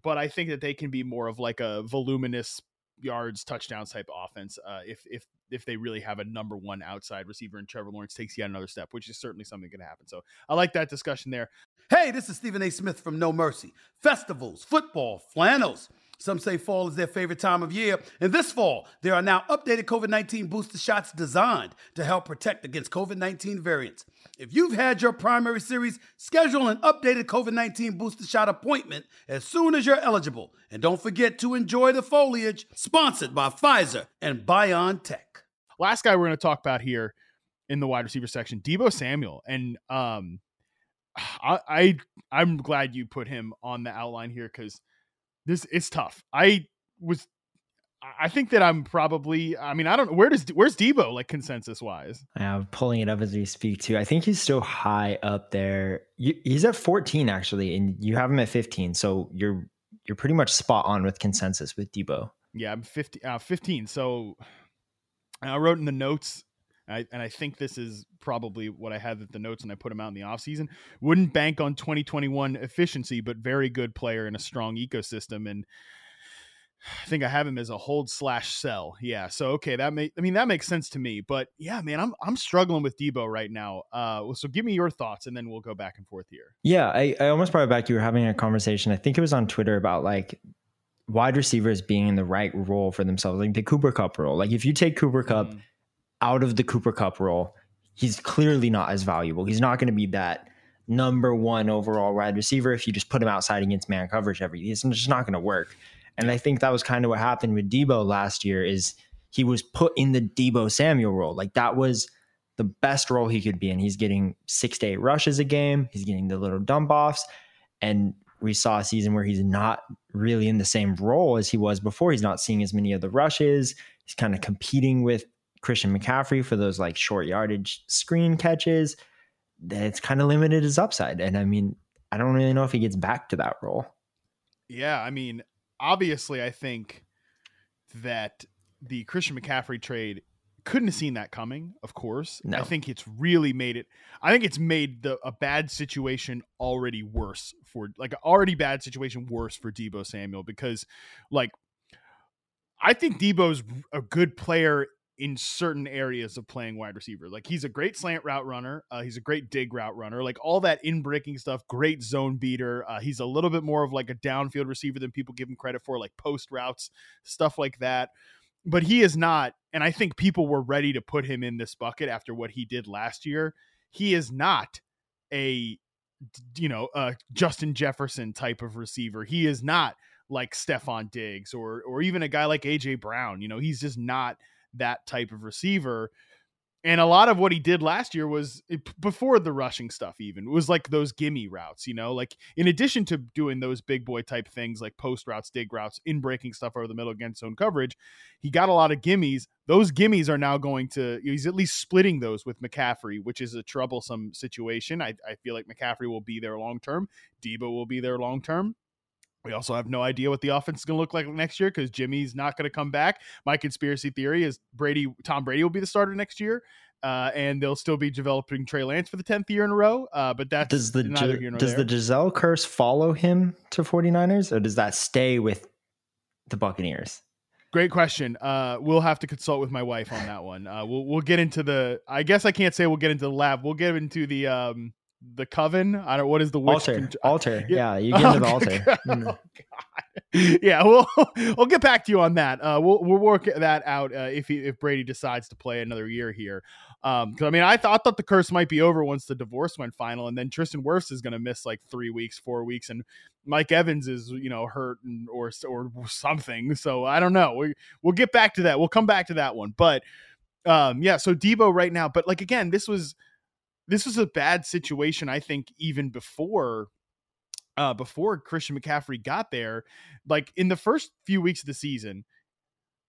but 0.02 0.18
i 0.18 0.28
think 0.28 0.50
that 0.50 0.62
they 0.62 0.74
can 0.74 0.90
be 0.90 1.04
more 1.04 1.28
of 1.28 1.40
like 1.40 1.60
a 1.60 1.84
voluminous 1.84 2.62
yards 3.04 3.44
touchdowns 3.44 3.92
type 3.92 4.08
offense 4.14 4.58
uh, 4.66 4.80
if 4.86 5.06
if 5.10 5.26
if 5.52 5.66
they 5.66 5.78
really 5.78 6.00
have 6.00 6.20
a 6.20 6.24
number 6.24 6.58
one 6.58 6.82
outside 6.82 7.28
receiver 7.28 7.58
and 7.58 7.68
Trevor 7.68 7.92
Lawrence 7.92 8.14
takes 8.14 8.38
yet 8.38 8.50
another 8.50 8.68
step, 8.68 8.90
which 8.92 9.10
is 9.10 9.18
certainly 9.18 9.44
something 9.44 9.70
that 9.70 9.78
can 9.78 9.86
happen. 9.86 10.08
So 10.08 10.24
I 10.50 10.56
like 10.56 10.74
that 10.74 10.90
discussion 10.90 11.32
there. 11.32 11.50
Hey, 11.90 12.12
this 12.12 12.30
is 12.30 12.38
Stephen 12.38 12.62
A. 12.62 12.70
Smith 12.70 13.00
from 13.00 13.20
Know 13.20 13.32
Mercy. 13.32 13.74
Festivals, 14.02 14.64
football, 14.64 15.20
flannels. 15.34 15.90
Some 16.20 16.40
say 16.40 16.58
fall 16.58 16.88
is 16.88 16.96
their 16.96 17.08
favorite 17.08 17.40
time 17.40 17.64
of 17.64 17.74
year. 17.74 18.00
And 18.22 18.32
this 18.32 18.52
fall, 18.52 18.88
there 19.02 19.14
are 19.14 19.22
now 19.22 19.44
updated 19.50 19.84
COVID 19.84 20.10
19 20.10 20.48
booster 20.48 20.78
shots 20.78 21.12
designed 21.12 21.76
to 21.96 22.04
help 22.04 22.26
protect 22.26 22.64
against 22.64 22.92
COVID 22.92 23.18
19 23.18 23.62
variants. 23.62 24.06
If 24.40 24.54
you've 24.54 24.74
had 24.74 25.02
your 25.02 25.14
primary 25.14 25.60
series, 25.60 26.00
schedule 26.18 26.68
an 26.68 26.78
updated 26.78 27.26
COVID 27.26 27.54
19 27.54 27.98
booster 27.98 28.26
shot 28.26 28.48
appointment 28.50 29.06
as 29.28 29.44
soon 29.44 29.76
as 29.76 29.86
you're 29.86 30.00
eligible. 30.00 30.54
And 30.72 30.82
don't 30.82 31.02
forget 31.02 31.38
to 31.40 31.56
enjoy 31.56 31.92
the 31.92 32.02
foliage, 32.02 32.68
sponsored 32.74 33.36
by 33.36 33.50
Pfizer 33.50 34.08
and 34.22 34.46
BioNTech. 34.46 35.44
Last 35.78 36.04
guy 36.04 36.16
we're 36.16 36.28
going 36.28 36.32
to 36.32 36.38
talk 36.38 36.60
about 36.60 36.82
here 36.82 37.14
in 37.70 37.80
the 37.80 37.88
wide 37.88 38.06
receiver 38.06 38.28
section, 38.28 38.60
Deebo 38.60 38.92
Samuel, 38.92 39.44
and 39.48 39.78
um, 39.90 40.40
I, 41.18 41.60
I 41.68 41.98
I'm 42.32 42.58
glad 42.58 42.96
you 42.96 43.06
put 43.06 43.28
him 43.28 43.54
on 43.62 43.84
the 43.84 43.92
outline 43.92 44.30
here 44.30 44.48
because 44.48 44.80
this 45.46 45.66
it's 45.72 45.90
tough. 45.90 46.24
I 46.34 46.68
was. 47.00 47.28
I 48.20 48.28
think 48.28 48.50
that 48.50 48.62
I'm 48.62 48.84
probably. 48.84 49.58
I 49.58 49.74
mean, 49.74 49.88
I 49.88 49.96
don't 49.96 50.12
know 50.12 50.18
where 50.18 50.30
does 50.30 50.46
where's 50.54 50.76
Deebo 50.76 51.14
like 51.14 51.28
consensus 51.28 51.82
wise. 51.82 52.26
I'm 52.36 52.66
pulling 52.66 53.00
it 53.00 53.08
up 53.08 53.22
as 53.22 53.34
we 53.34 53.46
speak 53.46 53.82
too. 53.82 53.98
I 53.98 54.04
think 54.04 54.26
he's 54.26 54.42
still 54.42 54.60
high 54.62 55.20
up 55.24 55.52
there. 55.52 56.02
You, 56.18 56.36
he's 56.44 56.66
at 56.66 56.76
14 56.76 57.30
actually, 57.30 57.76
and 57.76 57.96
you 58.00 58.18
have 58.18 58.30
him 58.30 58.40
at 58.40 58.50
15. 58.50 58.94
So 58.94 59.30
you're 59.34 59.68
you're 60.06 60.16
pretty 60.18 60.36
much 60.36 60.52
spot 60.52 60.86
on 60.86 61.04
with 61.04 61.20
consensus 61.20 61.78
with 61.78 61.92
Deebo. 61.92 62.32
Yeah, 62.54 62.72
I'm 62.72 62.84
50, 62.84 63.24
uh, 63.24 63.40
15. 63.40 63.88
So 63.88 64.36
I 65.42 65.58
wrote 65.58 65.80
in 65.80 65.86
the 65.86 65.92
notes, 65.92 66.44
I, 66.88 67.06
and 67.12 67.22
I 67.22 67.30
think 67.30 67.58
this 67.58 67.78
is 67.78 68.06
probably 68.20 68.68
what 68.68 68.92
I 68.92 68.98
had 68.98 69.22
at 69.22 69.32
the 69.32 69.40
notes, 69.40 69.64
and 69.64 69.72
I 69.72 69.76
put 69.76 69.92
him 69.92 70.02
out 70.02 70.10
in 70.10 70.14
the 70.14 70.22
offseason. 70.22 70.68
Wouldn't 71.02 71.34
bank 71.34 71.62
on 71.62 71.76
2021 71.76 72.58
efficiency, 72.58 73.22
but 73.22 73.38
very 73.38 73.70
good 73.70 73.96
player 73.96 74.28
in 74.28 74.36
a 74.36 74.40
strong 74.40 74.76
ecosystem. 74.76 75.50
And 75.50 75.66
I 77.04 77.08
think 77.08 77.24
I 77.24 77.30
have 77.30 77.48
him 77.48 77.58
as 77.58 77.70
a 77.70 77.78
hold 77.78 78.10
slash 78.10 78.54
sell. 78.54 78.96
Yeah. 79.02 79.30
So 79.30 79.52
okay, 79.52 79.78
that 79.78 79.94
may 79.94 80.12
I 80.18 80.22
mean 80.22 80.34
that 80.34 80.50
makes 80.50 80.68
sense 80.68 80.90
to 80.90 81.00
me. 81.00 81.22
But 81.22 81.48
yeah, 81.58 81.82
man, 81.82 82.02
I'm 82.02 82.14
I'm 82.22 82.36
struggling 82.36 82.84
with 82.84 82.98
Deebo 82.98 83.32
right 83.32 83.50
now. 83.50 83.84
Uh, 83.94 84.34
so 84.34 84.50
give 84.50 84.66
me 84.66 84.74
your 84.74 84.90
thoughts, 84.90 85.26
and 85.26 85.36
then 85.36 85.50
we'll 85.50 85.62
go 85.62 85.74
back 85.74 85.96
and 85.98 86.08
forth 86.08 86.28
here. 86.30 86.56
Yeah, 86.64 86.90
I, 86.90 87.16
I 87.20 87.30
almost 87.30 87.54
brought 87.54 87.64
it 87.64 87.70
back. 87.70 87.88
You 87.88 87.96
were 87.96 88.02
having 88.02 88.28
a 88.28 88.34
conversation. 88.34 88.92
I 88.92 88.98
think 88.98 89.18
it 89.18 89.22
was 89.22 89.32
on 89.32 89.48
Twitter 89.48 89.78
about 89.78 90.04
like 90.04 90.42
wide 91.08 91.38
receivers 91.38 91.82
being 91.82 92.08
in 92.10 92.16
the 92.16 92.26
right 92.26 92.52
role 92.54 92.92
for 92.92 93.06
themselves, 93.06 93.40
like 93.40 93.54
the 93.54 93.64
Cooper 93.64 93.94
Kupp 93.94 94.18
role. 94.20 94.36
Like 94.36 94.52
if 94.52 94.66
you 94.66 94.74
take 94.74 94.98
Cooper 94.98 95.24
Kupp 95.24 95.54
Mm. 95.54 95.62
Out 96.24 96.42
of 96.42 96.56
the 96.56 96.64
Cooper 96.64 96.92
Kupp 96.92 97.20
role, 97.20 97.54
he's 97.94 98.20
clearly 98.20 98.70
not 98.70 98.90
as 98.90 99.04
valuable. 99.04 99.46
He's 99.46 99.62
not 99.62 99.78
going 99.78 99.88
to 99.88 99.94
be 99.94 100.08
that 100.08 100.48
number 100.88 101.36
one 101.36 101.70
overall 101.70 102.16
wide 102.16 102.36
receiver 102.36 102.74
if 102.74 102.88
you 102.88 102.94
just 102.94 103.10
put 103.10 103.22
him 103.22 103.28
outside 103.28 103.62
against 103.62 103.90
man 103.90 104.08
coverage 104.08 104.42
every. 104.42 104.62
Year. 104.62 104.72
It's 104.72 104.82
just 104.82 105.10
not 105.10 105.26
going 105.26 105.34
to 105.34 105.40
work. 105.40 105.76
And 106.18 106.32
I 106.32 106.38
think 106.38 106.60
that 106.62 106.72
was 106.72 106.82
kind 106.82 107.06
of 107.06 107.10
what 107.10 107.20
happened 107.20 107.54
with 107.54 107.70
Deebo 107.70 108.06
last 108.06 108.46
year. 108.46 108.64
Is 108.64 108.96
he 109.32 109.44
was 109.44 109.62
put 109.62 109.94
in 109.96 110.14
the 110.14 110.22
Deebo 110.22 110.72
Samuel 110.72 111.12
role? 111.12 111.36
Like 111.36 111.54
that 111.56 111.76
was 111.76 112.10
the 112.58 112.64
best 112.64 113.10
role 113.10 113.28
he 113.28 113.42
could 113.42 113.60
be 113.60 113.70
in. 113.70 113.80
He's 113.80 113.98
getting 113.98 114.36
six 114.46 114.78
to 114.80 114.88
eight 114.88 115.02
rushes 115.02 115.40
a 115.40 115.44
game. 115.44 115.90
He's 115.92 116.06
getting 116.06 116.30
the 116.30 116.38
little 116.38 116.60
dump 116.60 116.92
offs, 116.92 117.26
and 117.82 118.14
we 118.42 118.54
saw 118.54 118.80
a 118.80 118.84
season 118.84 119.14
where 119.14 119.24
he's 119.24 119.44
not 119.44 119.82
really 120.14 120.48
in 120.48 120.58
the 120.58 120.66
same 120.66 120.96
role 120.96 121.38
as 121.38 121.50
he 121.50 121.58
was 121.58 121.80
before. 121.80 122.12
He's 122.12 122.22
not 122.22 122.40
seeing 122.40 122.62
as 122.62 122.74
many 122.74 122.94
of 122.94 123.02
the 123.02 123.10
rushes. 123.10 123.74
He's 124.06 124.16
kind 124.16 124.36
of 124.36 124.42
competing 124.42 125.02
with 125.02 125.26
Christian 125.64 125.98
McCaffrey 125.98 126.46
for 126.46 126.56
those 126.56 126.78
like 126.78 126.98
short 126.98 127.26
yardage 127.26 127.84
screen 127.88 128.38
catches. 128.38 128.96
It's 129.72 130.00
kind 130.00 130.22
of 130.22 130.28
limited 130.28 130.62
his 130.62 130.78
upside. 130.78 131.22
And 131.22 131.38
I 131.38 131.46
mean, 131.46 131.78
I 132.12 132.18
don't 132.18 132.34
really 132.34 132.54
know 132.54 132.66
if 132.66 132.74
he 132.74 132.80
gets 132.80 132.98
back 132.98 133.30
to 133.30 133.38
that 133.38 133.56
role. 133.64 133.88
Yeah, 134.68 135.02
I 135.02 135.10
mean, 135.10 135.42
obviously, 135.80 136.44
I 136.44 136.52
think 136.52 137.06
that 137.96 138.44
the 138.82 139.06
Christian 139.06 139.40
McCaffrey 139.40 139.82
trade 139.82 140.22
couldn't 140.66 140.90
have 140.90 140.96
seen 140.96 141.14
that 141.14 141.32
coming, 141.32 141.74
of 141.82 141.94
course. 141.94 142.42
No. 142.44 142.58
I 142.58 142.64
think 142.64 142.90
it's 142.90 143.08
really 143.08 143.54
made 143.54 143.78
it 143.78 143.88
I 144.22 144.32
think 144.32 144.44
it's 144.44 144.60
made 144.60 145.04
the 145.04 145.18
a 145.24 145.32
bad 145.32 145.72
situation 145.72 146.42
already 146.60 147.04
worse 147.04 147.54
for 147.66 147.90
like 147.98 148.14
already 148.24 148.56
bad 148.56 148.84
situation 148.84 149.28
worse 149.30 149.56
for 149.56 149.72
Deebo 149.72 150.06
Samuel 150.06 150.44
because 150.44 150.86
like 151.32 151.52
I 152.82 152.94
think 152.94 153.20
Deebo's 153.20 153.64
a 153.94 154.02
good 154.02 154.36
player 154.36 154.88
in 155.18 155.38
certain 155.38 155.88
areas 155.88 156.38
of 156.38 156.48
playing 156.48 156.78
wide 156.78 156.96
receiver. 156.96 157.30
Like 157.30 157.46
he's 157.46 157.64
a 157.64 157.70
great 157.70 157.96
slant 157.96 158.24
route 158.26 158.46
runner. 158.46 158.84
Uh, 158.90 159.04
he's 159.04 159.18
a 159.18 159.22
great 159.22 159.50
dig 159.52 159.74
route 159.74 159.96
runner. 159.96 160.24
Like 160.24 160.38
all 160.44 160.60
that 160.62 160.84
in 160.84 161.02
breaking 161.02 161.38
stuff, 161.38 161.68
great 161.68 162.02
zone 162.02 162.38
beater. 162.38 162.84
Uh, 162.90 163.00
he's 163.00 163.20
a 163.20 163.26
little 163.26 163.50
bit 163.50 163.64
more 163.64 163.84
of 163.84 163.94
like 163.94 164.10
a 164.10 164.16
downfield 164.16 164.68
receiver 164.68 165.00
than 165.00 165.12
people 165.12 165.34
give 165.36 165.48
him 165.48 165.56
credit 165.56 165.84
for, 165.84 166.00
like 166.00 166.12
post 166.18 166.50
routes, 166.52 166.90
stuff 167.24 167.58
like 167.58 167.78
that. 167.80 168.10
But 168.66 168.84
he 168.84 169.02
is 169.02 169.16
not, 169.16 169.54
and 169.72 169.84
I 169.84 169.92
think 169.92 170.16
people 170.16 170.48
were 170.48 170.62
ready 170.62 170.94
to 170.94 171.02
put 171.02 171.26
him 171.26 171.44
in 171.44 171.58
this 171.58 171.76
bucket 171.76 172.10
after 172.10 172.34
what 172.34 172.52
he 172.52 172.66
did 172.66 172.88
last 172.88 173.26
year. 173.26 173.54
He 173.92 174.16
is 174.16 174.32
not 174.32 174.80
a, 175.32 175.78
you 176.58 176.70
know, 176.70 176.88
a 176.96 177.16
Justin 177.34 177.74
Jefferson 177.74 178.34
type 178.34 178.62
of 178.62 178.78
receiver. 178.78 179.26
He 179.26 179.46
is 179.46 179.62
not 179.62 179.96
like 180.30 180.56
Stefon 180.56 181.12
Diggs 181.12 181.54
or 181.54 181.84
or 181.86 182.02
even 182.02 182.24
a 182.24 182.28
guy 182.28 182.46
like 182.46 182.64
AJ 182.64 183.02
Brown. 183.02 183.42
You 183.42 183.50
know, 183.50 183.60
he's 183.60 183.82
just 183.82 183.98
not 183.98 184.38
that 184.76 185.06
type 185.06 185.32
of 185.32 185.44
receiver. 185.44 186.12
And 186.86 187.00
a 187.00 187.06
lot 187.06 187.30
of 187.30 187.38
what 187.38 187.54
he 187.54 187.60
did 187.60 187.82
last 187.82 188.14
year 188.14 188.28
was 188.28 188.62
eh, 188.70 188.76
before 189.00 189.40
the 189.40 189.54
rushing 189.54 189.90
stuff, 189.90 190.20
even 190.20 190.52
was 190.52 190.68
like 190.68 190.90
those 190.90 191.14
gimme 191.14 191.48
routes, 191.48 191.88
you 191.88 191.94
know, 191.94 192.14
like 192.14 192.36
in 192.58 192.68
addition 192.68 193.06
to 193.06 193.18
doing 193.18 193.62
those 193.62 193.80
big 193.80 194.04
boy 194.04 194.22
type 194.22 194.50
things 194.50 194.82
like 194.82 194.98
post 194.98 195.26
routes, 195.26 195.50
dig 195.50 195.72
routes, 195.72 196.02
in 196.06 196.20
breaking 196.20 196.52
stuff 196.52 196.74
over 196.76 196.88
the 196.88 196.94
middle 196.94 197.14
against 197.14 197.40
zone 197.40 197.56
coverage, 197.56 197.96
he 198.42 198.50
got 198.50 198.68
a 198.68 198.74
lot 198.74 198.92
of 198.92 199.00
gimmies. 199.00 199.48
Those 199.66 199.94
gimmies 199.94 200.28
are 200.28 200.38
now 200.38 200.58
going 200.58 200.90
to, 200.90 201.22
he's 201.24 201.48
at 201.48 201.56
least 201.56 201.80
splitting 201.80 202.20
those 202.20 202.46
with 202.46 202.62
McCaffrey, 202.62 203.24
which 203.24 203.40
is 203.40 203.54
a 203.54 203.64
troublesome 203.64 204.34
situation. 204.34 205.02
I, 205.02 205.14
I 205.26 205.36
feel 205.36 205.54
like 205.54 205.68
McCaffrey 205.68 206.10
will 206.10 206.20
be 206.20 206.42
there 206.42 206.58
long 206.58 206.82
term, 206.82 207.08
Deebo 207.42 207.62
will 207.62 207.86
be 207.86 208.02
there 208.02 208.18
long 208.18 208.42
term. 208.42 208.76
We 209.46 209.52
also 209.52 209.74
have 209.74 209.88
no 209.88 210.02
idea 210.02 210.30
what 210.30 210.42
the 210.42 210.50
offense 210.50 210.80
is 210.80 210.86
going 210.86 210.98
to 210.98 211.02
look 211.02 211.14
like 211.14 211.28
next 211.28 211.60
year 211.60 211.70
because 211.70 211.90
Jimmy's 211.90 212.34
not 212.34 212.58
going 212.58 212.64
to 212.64 212.70
come 212.70 212.92
back. 212.92 213.22
My 213.46 213.58
conspiracy 213.58 214.10
theory 214.10 214.44
is 214.44 214.60
Brady, 214.74 215.14
Tom 215.24 215.44
Brady 215.44 215.64
will 215.64 215.70
be 215.70 215.82
the 215.82 215.88
starter 215.88 216.16
next 216.16 216.40
year, 216.40 216.64
uh, 217.04 217.32
and 217.36 217.62
they'll 217.62 217.76
still 217.76 217.98
be 217.98 218.10
developing 218.10 218.66
Trey 218.66 218.86
Lance 218.86 219.10
for 219.10 219.18
the 219.18 219.24
tenth 219.24 219.50
year 219.50 219.66
in 219.66 219.72
a 219.72 219.76
row. 219.76 220.08
Uh, 220.14 220.34
but 220.34 220.50
that's 220.50 220.70
Does 220.70 220.92
the 220.94 221.04
neither 221.04 221.38
here 221.38 221.52
nor 221.52 221.60
does 221.60 221.72
there. 221.76 221.84
the 221.84 221.86
Gisele 221.86 222.32
curse 222.32 222.64
follow 222.64 223.12
him 223.12 223.56
to 223.72 223.84
49ers 223.84 224.52
or 224.54 224.62
does 224.62 224.76
that 224.76 224.96
stay 224.96 225.40
with 225.40 225.68
the 226.48 226.56
Buccaneers? 226.56 227.22
Great 227.74 227.92
question. 227.92 228.38
Uh, 228.40 228.78
we'll 228.80 229.02
have 229.02 229.20
to 229.20 229.28
consult 229.28 229.60
with 229.60 229.72
my 229.72 229.82
wife 229.84 230.14
on 230.14 230.26
that 230.28 230.44
one. 230.44 230.68
Uh, 230.68 230.86
we'll 230.86 231.06
we'll 231.06 231.22
get 231.22 231.40
into 231.40 231.64
the. 231.64 232.00
I 232.08 232.22
guess 232.22 232.46
I 232.46 232.52
can't 232.52 232.74
say 232.74 232.86
we'll 232.86 232.98
get 232.98 233.10
into 233.10 233.26
the 233.26 233.32
lab. 233.32 233.64
We'll 233.64 233.74
get 233.74 233.96
into 233.96 234.28
the 234.28 234.46
um 234.46 234.94
the 235.36 235.46
coven. 235.46 235.96
I 235.96 236.18
don't. 236.18 236.28
What 236.28 236.42
is 236.42 236.52
the 236.52 236.60
witch 236.60 236.74
Altar. 236.74 236.96
con- 236.96 237.10
altar. 237.24 237.66
Yeah. 237.70 237.98
You 237.98 238.14
get 238.14 238.26
into 238.26 238.40
the 238.40 238.48
altar. 238.48 238.84
God. 238.86 239.00
Mm. 239.08 239.24
Oh, 239.28 239.32
God. 239.32 239.38
Yeah, 240.62 240.84
we'll 240.84 241.08
we'll 241.58 241.68
get 241.68 241.82
back 241.82 242.06
to 242.06 242.12
you 242.12 242.20
on 242.20 242.36
that. 242.36 242.60
Uh, 242.60 242.80
we'll 242.82 243.04
we'll 243.04 243.20
work 243.20 243.46
that 243.46 243.84
out 243.86 244.14
uh, 244.16 244.30
if 244.32 244.48
he, 244.48 244.60
if 244.60 244.80
Brady 244.80 245.04
decides 245.04 245.48
to 245.50 245.56
play 245.56 245.82
another 245.82 246.08
year 246.08 246.32
here. 246.32 246.64
Um, 247.04 247.32
because 247.32 247.48
I 247.48 247.50
mean, 247.52 247.62
I 247.62 247.78
thought 247.78 248.04
thought 248.04 248.18
the 248.18 248.24
curse 248.24 248.52
might 248.52 248.70
be 248.70 248.82
over 248.82 249.04
once 249.04 249.26
the 249.26 249.36
divorce 249.36 249.78
went 249.78 249.94
final, 249.94 250.28
and 250.28 250.38
then 250.38 250.50
Tristan 250.50 250.84
Wirfs 250.84 251.12
is 251.12 251.22
going 251.22 251.34
to 251.34 251.40
miss 251.40 251.66
like 251.66 251.82
three 251.90 252.10
weeks, 252.10 252.40
four 252.40 252.64
weeks, 252.64 252.90
and 252.90 253.04
Mike 253.46 253.72
Evans 253.72 254.08
is 254.08 254.30
you 254.30 254.50
know 254.50 254.66
hurt 254.66 254.98
and, 255.04 255.28
or 255.30 255.52
or 255.66 255.92
something. 256.08 256.76
So 256.76 257.06
I 257.06 257.20
don't 257.20 257.34
know. 257.34 257.54
We 257.56 257.74
we'll 258.02 258.14
get 258.14 258.32
back 258.32 258.56
to 258.56 258.64
that. 258.64 258.80
We'll 258.80 258.88
come 258.88 259.06
back 259.06 259.28
to 259.28 259.36
that 259.36 259.56
one, 259.56 259.74
but 259.78 260.04
um, 260.66 261.02
yeah. 261.04 261.18
So 261.18 261.36
Deebo 261.36 261.74
right 261.74 261.92
now, 261.94 262.08
but 262.08 262.28
like 262.28 262.42
again, 262.42 262.70
this 262.70 262.88
was 262.88 263.16
this 263.94 264.08
was 264.08 264.18
a 264.18 264.26
bad 264.26 264.66
situation. 264.66 265.30
I 265.30 265.40
think 265.40 265.72
even 265.78 266.10
before 266.10 266.88
uh, 267.78 267.94
before 267.94 268.40
Christian 268.40 268.80
McCaffrey 268.80 269.24
got 269.24 269.52
there, 269.52 269.84
like 270.28 270.52
in 270.56 270.68
the 270.68 270.76
first 270.76 271.12
few 271.26 271.42
weeks 271.42 271.62
of 271.62 271.68
the 271.68 271.76
season, 271.76 272.26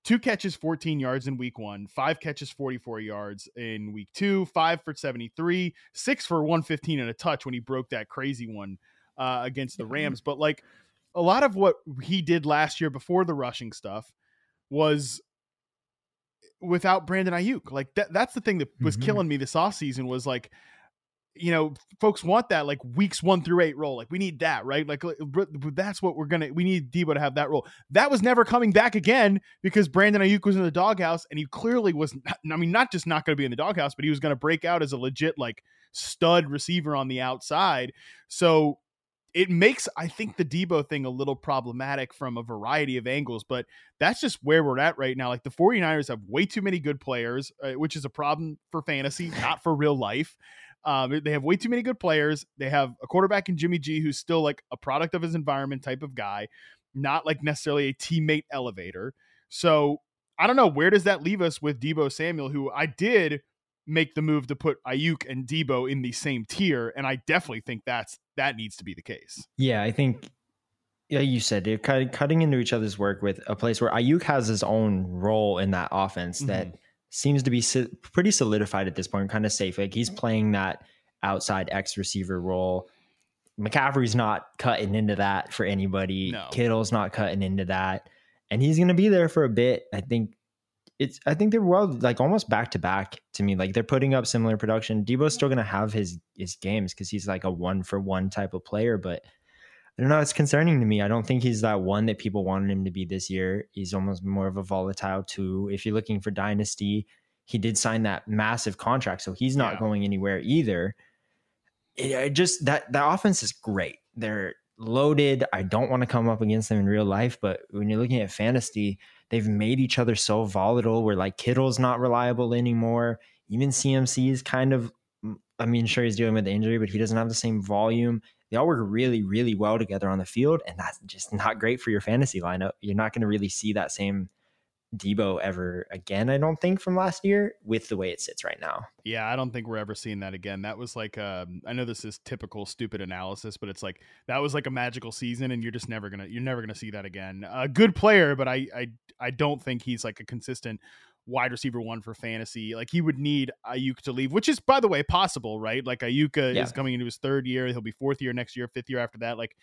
two 0.05 0.19
catches, 0.19 0.55
14 0.55 1.01
yards 1.01 1.27
in 1.27 1.39
week 1.39 1.59
one, 1.59 1.87
five 1.87 2.21
catches, 2.21 2.51
44 2.51 3.01
yards 3.01 3.49
in 3.57 3.93
week 3.95 4.09
two, 4.13 4.45
five 4.47 4.83
for 4.83 4.93
73, 4.95 5.75
six 5.95 6.27
for 6.27 6.43
115 6.43 7.01
and 7.01 7.09
a 7.09 7.15
touch 7.15 7.47
when 7.47 7.55
he 7.55 7.61
broke 7.61 7.89
that 7.89 8.11
crazy 8.11 8.47
one 8.47 8.77
uh, 9.17 9.41
against 9.43 9.79
the 9.79 9.87
Rams. 9.87 10.21
But 10.21 10.39
like 10.39 10.63
a 11.15 11.23
lot 11.23 11.45
of 11.45 11.57
what 11.57 11.77
he 12.03 12.21
did 12.21 12.45
last 12.45 12.79
year 12.79 12.91
before 12.91 13.25
the 13.25 13.35
rushing 13.35 13.73
stuff 13.73 14.13
was 14.69 15.23
without 16.61 17.07
Brandon 17.07 17.35
Aiyuk. 17.35 17.71
Like 17.71 17.95
that, 17.95 18.13
that's 18.13 18.35
the 18.35 18.41
thing 18.41 18.59
that 18.59 18.69
was 18.81 18.97
Mhm. 18.97 19.03
killing 19.03 19.29
me 19.29 19.37
this 19.37 19.55
offseason 19.55 20.07
was 20.07 20.27
like, 20.27 20.51
you 21.37 21.51
know, 21.51 21.75
folks 22.01 22.23
want 22.23 22.49
that 22.51 22.67
like 22.67 22.79
weeks 22.85 23.23
one 23.23 23.43
through 23.43 23.61
eight 23.61 23.77
role. 23.77 23.97
Like 23.97 24.11
we 24.11 24.19
need 24.19 24.39
that, 24.41 24.65
right? 24.65 24.87
Like 24.87 25.03
that's 25.73 26.01
what 26.01 26.17
we're 26.17 26.27
gonna. 26.27 26.53
We 26.53 26.65
need 26.65 26.93
Deebo 26.93 27.15
to 27.15 27.21
have 27.21 27.35
that 27.35 27.51
role. 27.51 27.67
That 27.91 28.11
was 28.11 28.23
never 28.23 28.45
coming 28.45 28.73
back 28.73 28.95
again 28.95 29.41
because 29.63 29.89
Brandon 29.89 30.23
Aiyuk 30.23 30.45
was 30.45 30.57
in 30.57 30.63
the 30.63 30.71
doghouse, 30.71 31.27
and 31.31 31.39
he 31.39 31.47
clearly 31.47 31.93
was. 31.93 32.15
Not, 32.15 32.39
I 32.53 32.57
mean, 32.57 32.71
not 32.71 32.93
just 32.93 33.07
not 33.07 33.25
going 33.25 33.35
to 33.35 33.41
be 33.41 33.45
in 33.45 33.51
the 33.51 33.57
doghouse, 33.57 33.95
but 33.95 34.05
he 34.05 34.11
was 34.11 34.21
going 34.21 34.31
to 34.31 34.37
break 34.37 34.65
out 34.65 34.83
as 34.83 34.93
a 34.93 34.99
legit 34.99 35.35
like 35.37 35.63
stud 35.93 36.51
receiver 36.51 36.95
on 36.95 37.09
the 37.09 37.21
outside. 37.21 37.93
So 38.29 38.79
it 39.35 39.51
makes 39.51 39.89
I 39.97 40.07
think 40.07 40.37
the 40.37 40.45
Deebo 40.45 40.89
thing 40.89 41.05
a 41.05 41.11
little 41.11 41.35
problematic 41.35 42.15
from 42.15 42.39
a 42.39 42.43
variety 42.43 42.97
of 42.97 43.09
angles, 43.09 43.43
but 43.43 43.67
that's 43.99 44.21
just 44.21 44.39
where 44.43 44.63
we're 44.63 44.79
at 44.79 44.97
right 44.97 45.17
now. 45.17 45.29
Like 45.29 45.43
the 45.43 45.51
49ers 45.51 46.09
have 46.09 46.21
way 46.29 46.47
too 46.47 46.63
many 46.63 46.79
good 46.79 47.01
players, 47.01 47.51
uh, 47.63 47.73
which 47.73 47.97
is 47.97 48.05
a 48.05 48.11
problem 48.11 48.59
for 48.71 48.83
fantasy, 48.83 49.31
not 49.41 49.63
for 49.63 49.75
real 49.75 49.99
life. 49.99 50.37
Um, 50.85 51.21
they 51.25 51.33
have 51.33 51.43
way 51.43 51.57
too 51.57 51.69
many 51.69 51.83
good 51.83 51.99
players. 51.99 52.45
They 52.59 52.69
have 52.69 52.91
a 53.03 53.07
quarterback 53.07 53.49
in 53.49 53.57
Jimmy 53.57 53.79
G 53.79 54.01
who's 54.01 54.19
still 54.19 54.43
like 54.43 54.63
a 54.71 54.77
product 54.77 55.15
of 55.15 55.23
his 55.23 55.35
environment 55.35 55.83
type 55.83 56.03
of 56.03 56.15
guy, 56.15 56.49
not 56.95 57.25
like 57.25 57.43
necessarily 57.43 57.89
a 57.89 57.95
teammate 57.95 58.45
elevator. 58.53 59.15
So 59.49 59.99
I 60.39 60.47
don't 60.47 60.57
know 60.57 60.67
where 60.67 60.91
does 60.91 61.05
that 61.05 61.23
leave 61.23 61.41
us 61.41 61.63
with 61.63 61.81
Deebo 61.81 62.13
Samuel, 62.13 62.51
who 62.51 62.71
I 62.71 62.87
did 62.87 63.41
make 63.87 64.15
the 64.15 64.23
move 64.23 64.47
to 64.47 64.57
put 64.57 64.79
Aiyuk 64.87 65.29
and 65.29 65.47
Deebo 65.47 65.91
in 65.91 66.03
the 66.03 66.13
same 66.13 66.45
tier, 66.49 66.93
and 66.97 67.07
I 67.07 67.17
definitely 67.27 67.63
think 67.67 67.83
that's 67.85 68.19
that 68.37 68.57
needs 68.57 68.77
to 68.77 68.85
be 68.85 68.95
the 68.95 69.03
case. 69.03 69.47
Yeah, 69.59 69.83
I 69.83 69.93
think, 69.93 70.29
yeah, 71.09 71.21
you 71.21 71.39
said 71.39 71.65
they're 71.65 71.79
cutting 71.79 72.43
into 72.43 72.59
each 72.59 72.73
other's 72.73 72.99
work 72.99 73.23
with 73.23 73.41
a 73.47 73.55
place 73.55 73.81
where 73.81 73.91
Aiyuk 73.91 74.23
has 74.23 74.49
his 74.49 74.63
own 74.63 75.05
role 75.07 75.59
in 75.59 75.73
that 75.73 75.89
offense 75.93 76.41
that 76.41 76.75
seems 77.15 77.45
to 77.45 77.51
be 77.51 77.61
si- 77.61 77.87
pretty 78.13 78.33
solidified 78.33 78.89
at 78.89 78.97
this 78.97 79.07
point, 79.07 79.31
kind 79.31 79.47
of 79.47 79.53
safe. 79.53 79.79
Like 79.79 79.95
he's 79.95 80.11
playing 80.11 80.53
that 80.53 80.83
outside 81.23 81.69
X 81.71 81.97
receiver 81.97 82.41
role. 82.41 82.89
McCaffrey's 83.59 84.17
not 84.17 84.47
cutting 84.59 84.97
into 84.97 85.15
that 85.15 85.53
for 85.53 85.65
anybody. 85.65 86.33
No. 86.33 86.49
Kittle's 86.51 86.91
not 86.91 87.13
cutting 87.13 87.41
into 87.41 87.67
that, 87.67 88.09
and 88.51 88.61
he's 88.61 88.79
going 88.79 88.89
to 88.89 88.95
be 88.95 89.09
there 89.09 89.29
for 89.29 89.45
a 89.45 89.49
bit. 89.49 89.85
I 89.95 90.01
think 90.01 90.35
it's. 90.99 91.21
I 91.25 91.35
think 91.35 91.53
they're 91.53 91.63
well, 91.63 91.87
like 91.87 92.21
almost 92.21 92.49
back 92.49 92.73
to 92.73 92.81
back 92.81 93.21
to 93.35 93.45
me. 93.45 93.55
Like 93.55 93.75
they're 93.75 93.85
putting 93.85 94.13
up 94.13 94.27
similar 94.27 94.57
production. 94.57 95.05
Deebo's 95.05 95.35
still 95.35 95.49
going 95.49 95.59
to 95.59 95.63
have 95.63 95.93
his 95.93 96.19
his 96.37 96.57
games 96.57 96.93
because 96.93 97.09
he's 97.09 97.29
like 97.29 97.45
a 97.45 97.51
one 97.51 97.85
for 97.85 98.01
one 98.01 98.29
type 98.29 98.55
of 98.55 98.65
player, 98.65 98.99
but. 98.99 99.23
I 99.99 100.03
don't 100.03 100.09
know. 100.09 100.19
It's 100.21 100.33
concerning 100.33 100.81
to 100.81 100.87
me. 100.87 101.01
I 101.03 101.09
don't 101.09 101.25
think 101.25 101.43
he's 101.43 101.61
that 101.61 101.81
one 101.81 102.07
that 102.07 102.19
people 102.19 102.45
wanted 102.45 102.71
him 102.71 102.85
to 102.85 102.91
be 102.91 103.05
this 103.05 103.31
year. 103.31 103.69
He's 103.71 103.95
almost 103.95 104.25
more 104.25 104.49
of 104.49 104.57
a 104.57 104.63
volatile 104.63 105.23
two. 105.23 105.71
If 105.73 105.87
you're 105.87 105.95
looking 105.95 106.21
for 106.21 106.33
dynasty, 106.33 107.07
he 107.45 107.59
did 107.59 107.79
sign 107.79 108.03
that 108.03 108.27
massive 108.27 108.77
contract, 108.77 109.23
so 109.23 109.33
he's 109.33 109.57
not 109.57 109.75
Yeah. 109.75 109.79
going 109.79 110.03
anywhere 110.05 110.41
either. 110.41 110.97
It, 111.97 112.11
it 112.11 112.31
just 112.33 112.65
that 112.65 112.91
that 112.93 113.07
offense 113.07 113.43
is 113.45 113.53
great. 113.53 113.99
They're 114.17 114.55
loaded. 114.79 115.45
I 115.53 115.63
don't 115.63 115.91
want 115.91 116.01
to 116.03 116.09
come 116.09 116.29
up 116.29 116.41
against 116.43 116.69
them 116.69 116.79
in 116.81 116.87
real 116.87 117.05
life, 117.05 117.39
but 117.41 117.61
when 117.71 117.89
you're 117.89 118.01
looking 118.01 118.21
at 118.21 118.33
fantasy, 118.33 118.99
they've 119.31 119.47
made 119.47 119.79
each 119.79 120.01
other 120.01 120.17
so 120.17 120.45
volatile. 120.45 121.05
Where 121.05 121.15
like 121.15 121.37
Kittle's 121.37 121.79
not 121.79 122.01
reliable 122.01 122.53
anymore. 122.53 123.21
Even 123.49 123.69
CMC 123.69 124.31
is 124.31 124.43
kind 124.43 124.73
of. 124.73 124.91
I 125.61 125.67
mean, 125.67 125.87
sure 125.87 126.03
he's 126.03 126.17
dealing 126.17 126.35
with 126.35 126.47
the 126.47 126.51
injury, 126.51 126.79
but 126.79 126.89
he 126.91 126.99
doesn't 126.99 127.17
have 127.17 127.29
the 127.29 127.35
same 127.35 127.63
volume 127.63 128.21
they 128.51 128.57
all 128.57 128.67
work 128.67 128.81
really, 128.83 129.23
really 129.23 129.55
well 129.55 129.79
together 129.79 130.09
on 130.09 130.19
the 130.19 130.25
field, 130.25 130.63
and 130.67 130.79
that's 130.79 130.99
just 131.07 131.33
not 131.33 131.59
great 131.59 131.81
for 131.81 131.91
your 131.91 132.01
fantasy 132.01 132.41
lineup. 132.41 132.73
You're 132.81 132.95
not 132.95 133.13
going 133.13 133.23
to 133.23 133.27
really 133.27 133.49
see 133.49 133.73
that 133.73 133.91
same 133.91 134.29
Deebo 134.97 135.41
ever 135.41 135.87
again, 135.91 136.31
I 136.31 136.39
don't 136.39 136.61
think, 136.61 136.81
from 136.81 136.97
last 136.97 137.25
year 137.25 137.55
with 137.65 137.89
the 137.89 137.97
way 137.97 138.11
it 138.11 138.21
sits 138.21 138.45
right 138.45 138.59
now. 138.61 138.85
Yeah, 139.05 139.27
I 139.27 139.37
don't 139.37 139.51
think 139.51 139.67
we're 139.67 139.77
ever 139.77 139.95
seeing 139.95 140.21
that 140.21 140.35
again. 140.35 140.63
That 140.63 140.79
was 140.79 140.97
like 140.97 141.19
um, 141.19 141.61
I 141.67 141.73
know 141.73 141.85
this 141.85 142.05
is 142.05 142.19
typical 142.25 142.67
stupid 142.67 143.01
analysis, 143.01 143.57
but 143.57 143.69
it's 143.69 143.83
like 143.83 144.01
that 144.27 144.39
was 144.39 144.55
like 144.55 144.67
a 144.67 144.71
magical 144.71 145.13
season, 145.13 145.51
and 145.51 145.63
you're 145.63 145.73
just 145.73 145.89
never 145.89 146.11
gonna 146.11 146.27
you're 146.27 146.43
never 146.43 146.61
gonna 146.61 146.75
see 146.75 146.91
that 146.93 147.05
again. 147.05 147.47
A 147.51 147.69
good 147.69 147.95
player, 147.95 148.37
but 148.37 148.49
I 148.49 148.67
I 148.75 148.87
I 149.21 149.31
don't 149.31 149.63
think 149.63 149.83
he's 149.83 150.05
like 150.05 150.21
a 150.21 150.25
consistent 150.25 150.81
wide 151.27 151.53
receiver 151.53 151.81
one 151.81 152.01
for 152.03 152.15
fantasy. 152.15 152.75
Like 152.75 152.91
he 152.91 153.01
would 153.01 153.19
need 153.19 153.51
Aiyuk 153.67 153.97
to 154.03 154.13
leave, 154.13 154.33
which 154.33 154.49
is 154.49 154.61
by 154.61 154.81
the 154.81 154.89
way 154.89 155.03
possible, 155.03 155.61
right? 155.61 155.85
Like 155.85 156.01
Aiyuk 156.01 156.37
uh, 156.37 156.53
Yeah. 156.53 156.63
is 156.63 156.73
coming 156.73 156.95
into 156.95 157.07
his 157.07 157.17
third 157.17 157.47
year, 157.47 157.67
he'll 157.67 157.81
be 157.81 157.93
fourth 157.93 158.21
year 158.21 158.33
next 158.33 158.57
year, 158.57 158.69
fifth 158.69 158.91
year 158.91 158.99
after 158.99 159.19
that. 159.19 159.39
Like 159.39 159.57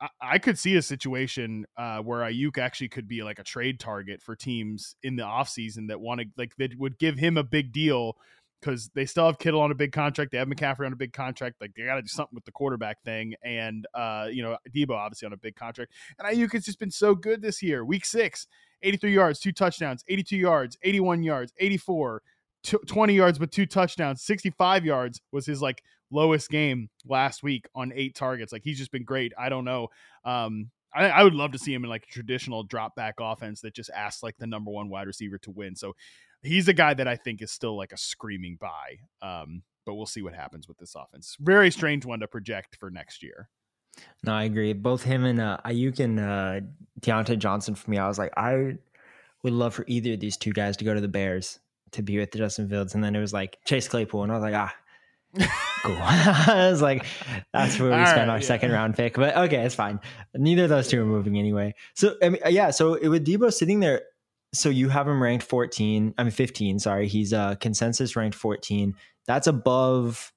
I, 0.00 0.08
I 0.20 0.38
could 0.38 0.58
see 0.58 0.76
a 0.76 0.82
situation 0.82 1.64
uh, 1.76 1.98
where 2.00 2.20
Aiyuk 2.20 2.58
actually 2.58 2.88
could 2.88 3.08
be 3.08 3.22
like 3.22 3.38
a 3.38 3.44
trade 3.44 3.80
target 3.80 4.20
for 4.22 4.36
teams 4.36 4.96
in 5.02 5.16
the 5.16 5.22
offseason 5.22 5.88
that 5.88 6.00
want 6.00 6.20
to 6.20 6.26
like 6.36 6.54
that 6.58 6.78
would 6.78 6.98
give 6.98 7.18
him 7.18 7.36
a 7.36 7.44
big 7.44 7.72
deal 7.72 8.16
because 8.60 8.90
they 8.94 9.04
still 9.06 9.26
have 9.26 9.38
Kittle 9.38 9.60
on 9.60 9.72
a 9.72 9.74
big 9.74 9.90
contract. 9.92 10.30
They 10.30 10.38
have 10.38 10.46
McCaffrey 10.46 10.86
on 10.86 10.92
a 10.92 10.96
big 10.96 11.12
contract. 11.12 11.56
Like 11.60 11.72
they 11.74 11.84
got 11.84 11.96
to 11.96 12.02
do 12.02 12.08
something 12.08 12.34
with 12.34 12.44
the 12.44 12.52
quarterback 12.52 13.02
thing, 13.02 13.34
and 13.42 13.86
uh, 13.94 14.28
you 14.30 14.42
know 14.42 14.56
Deebo 14.74 14.90
obviously 14.90 15.26
on 15.26 15.32
a 15.32 15.36
big 15.36 15.56
contract. 15.56 15.92
And 16.18 16.28
Aiyuk 16.28 16.52
has 16.52 16.64
just 16.64 16.78
been 16.78 16.90
so 16.90 17.14
good 17.14 17.42
this 17.42 17.62
year. 17.62 17.84
Week 17.84 18.04
six, 18.04 18.46
83 18.82 19.14
yards, 19.14 19.40
two 19.40 19.52
touchdowns, 19.52 20.04
82 20.08 20.36
yards, 20.36 20.78
81 20.82 21.22
yards, 21.22 21.52
84, 21.58 22.22
20 22.86 23.14
yards 23.14 23.40
with 23.40 23.50
two 23.50 23.66
touchdowns, 23.66 24.22
65 24.22 24.84
yards 24.84 25.20
was 25.32 25.46
his 25.46 25.60
like 25.60 25.82
lowest 26.10 26.50
game 26.50 26.88
last 27.06 27.42
week 27.42 27.66
on 27.74 27.92
eight 27.94 28.14
targets. 28.14 28.52
Like 28.52 28.62
he's 28.62 28.78
just 28.78 28.92
been 28.92 29.04
great. 29.04 29.32
I 29.38 29.48
don't 29.48 29.64
know. 29.64 29.88
Um, 30.24 30.70
I, 30.94 31.08
I, 31.08 31.22
would 31.24 31.34
love 31.34 31.52
to 31.52 31.58
see 31.58 31.72
him 31.72 31.84
in 31.84 31.90
like 31.90 32.04
a 32.04 32.12
traditional 32.12 32.62
drop 32.64 32.94
back 32.94 33.14
offense 33.18 33.62
that 33.62 33.74
just 33.74 33.90
asks 33.90 34.22
like 34.22 34.36
the 34.36 34.46
number 34.46 34.70
one 34.70 34.90
wide 34.90 35.06
receiver 35.06 35.38
to 35.38 35.50
win. 35.50 35.74
So 35.74 35.94
he's 36.42 36.68
a 36.68 36.74
guy 36.74 36.94
that 36.94 37.08
I 37.08 37.16
think 37.16 37.40
is 37.40 37.50
still 37.50 37.76
like 37.76 37.92
a 37.92 37.96
screaming 37.96 38.58
buy. 38.60 38.98
Um, 39.22 39.62
but 39.84 39.94
we'll 39.94 40.06
see 40.06 40.22
what 40.22 40.34
happens 40.34 40.68
with 40.68 40.78
this 40.78 40.94
offense. 40.94 41.36
Very 41.40 41.70
strange 41.70 42.04
one 42.04 42.20
to 42.20 42.28
project 42.28 42.76
for 42.78 42.90
next 42.90 43.22
year. 43.22 43.48
No, 44.24 44.32
I 44.32 44.44
agree. 44.44 44.72
Both 44.72 45.02
him 45.02 45.24
and 45.24 45.40
uh, 45.40 45.58
Aiyuk 45.64 45.98
and 45.98 46.20
uh, 46.20 46.60
Diontae 47.00 47.38
Johnson 47.38 47.74
for 47.74 47.90
me, 47.90 47.98
I 47.98 48.08
was 48.08 48.18
like, 48.18 48.32
I 48.36 48.76
would 49.42 49.52
love 49.52 49.74
for 49.74 49.84
either 49.88 50.12
of 50.12 50.20
these 50.20 50.36
two 50.36 50.52
guys 50.52 50.76
to 50.78 50.84
go 50.84 50.94
to 50.94 51.00
the 51.00 51.08
Bears 51.08 51.58
to 51.92 52.02
be 52.02 52.18
with 52.18 52.30
the 52.30 52.38
Justin 52.38 52.68
Fields. 52.68 52.94
And 52.94 53.02
then 53.02 53.14
it 53.14 53.20
was 53.20 53.32
like 53.32 53.58
Chase 53.64 53.88
Claypool. 53.88 54.22
And 54.22 54.32
I 54.32 54.36
was 54.36 54.42
like, 54.42 54.54
ah, 54.54 54.74
cool. 55.82 55.96
I 56.00 56.68
was 56.70 56.82
like, 56.82 57.04
that's 57.52 57.78
where 57.78 57.90
we 57.90 57.96
All 57.96 58.06
spent 58.06 58.28
right, 58.28 58.28
our 58.28 58.38
yeah. 58.38 58.46
second 58.46 58.72
round 58.72 58.94
pick. 58.94 59.14
But 59.14 59.36
okay, 59.36 59.64
it's 59.64 59.74
fine. 59.74 60.00
Neither 60.34 60.64
of 60.64 60.68
those 60.70 60.88
two 60.88 61.02
are 61.02 61.06
moving 61.06 61.38
anyway. 61.38 61.74
So 61.94 62.16
I 62.22 62.30
mean, 62.30 62.42
yeah. 62.48 62.70
So 62.70 62.92
with 63.08 63.26
Deebo 63.26 63.52
sitting 63.52 63.80
there, 63.80 64.02
so 64.54 64.68
you 64.68 64.88
have 64.90 65.08
him 65.08 65.22
ranked 65.22 65.44
14. 65.44 66.14
I 66.18 66.22
mean 66.22 66.30
15. 66.30 66.78
Sorry, 66.78 67.08
he's 67.08 67.32
uh 67.32 67.56
consensus 67.56 68.16
ranked 68.16 68.36
14. 68.36 68.94
That's 69.26 69.46
above 69.46 70.32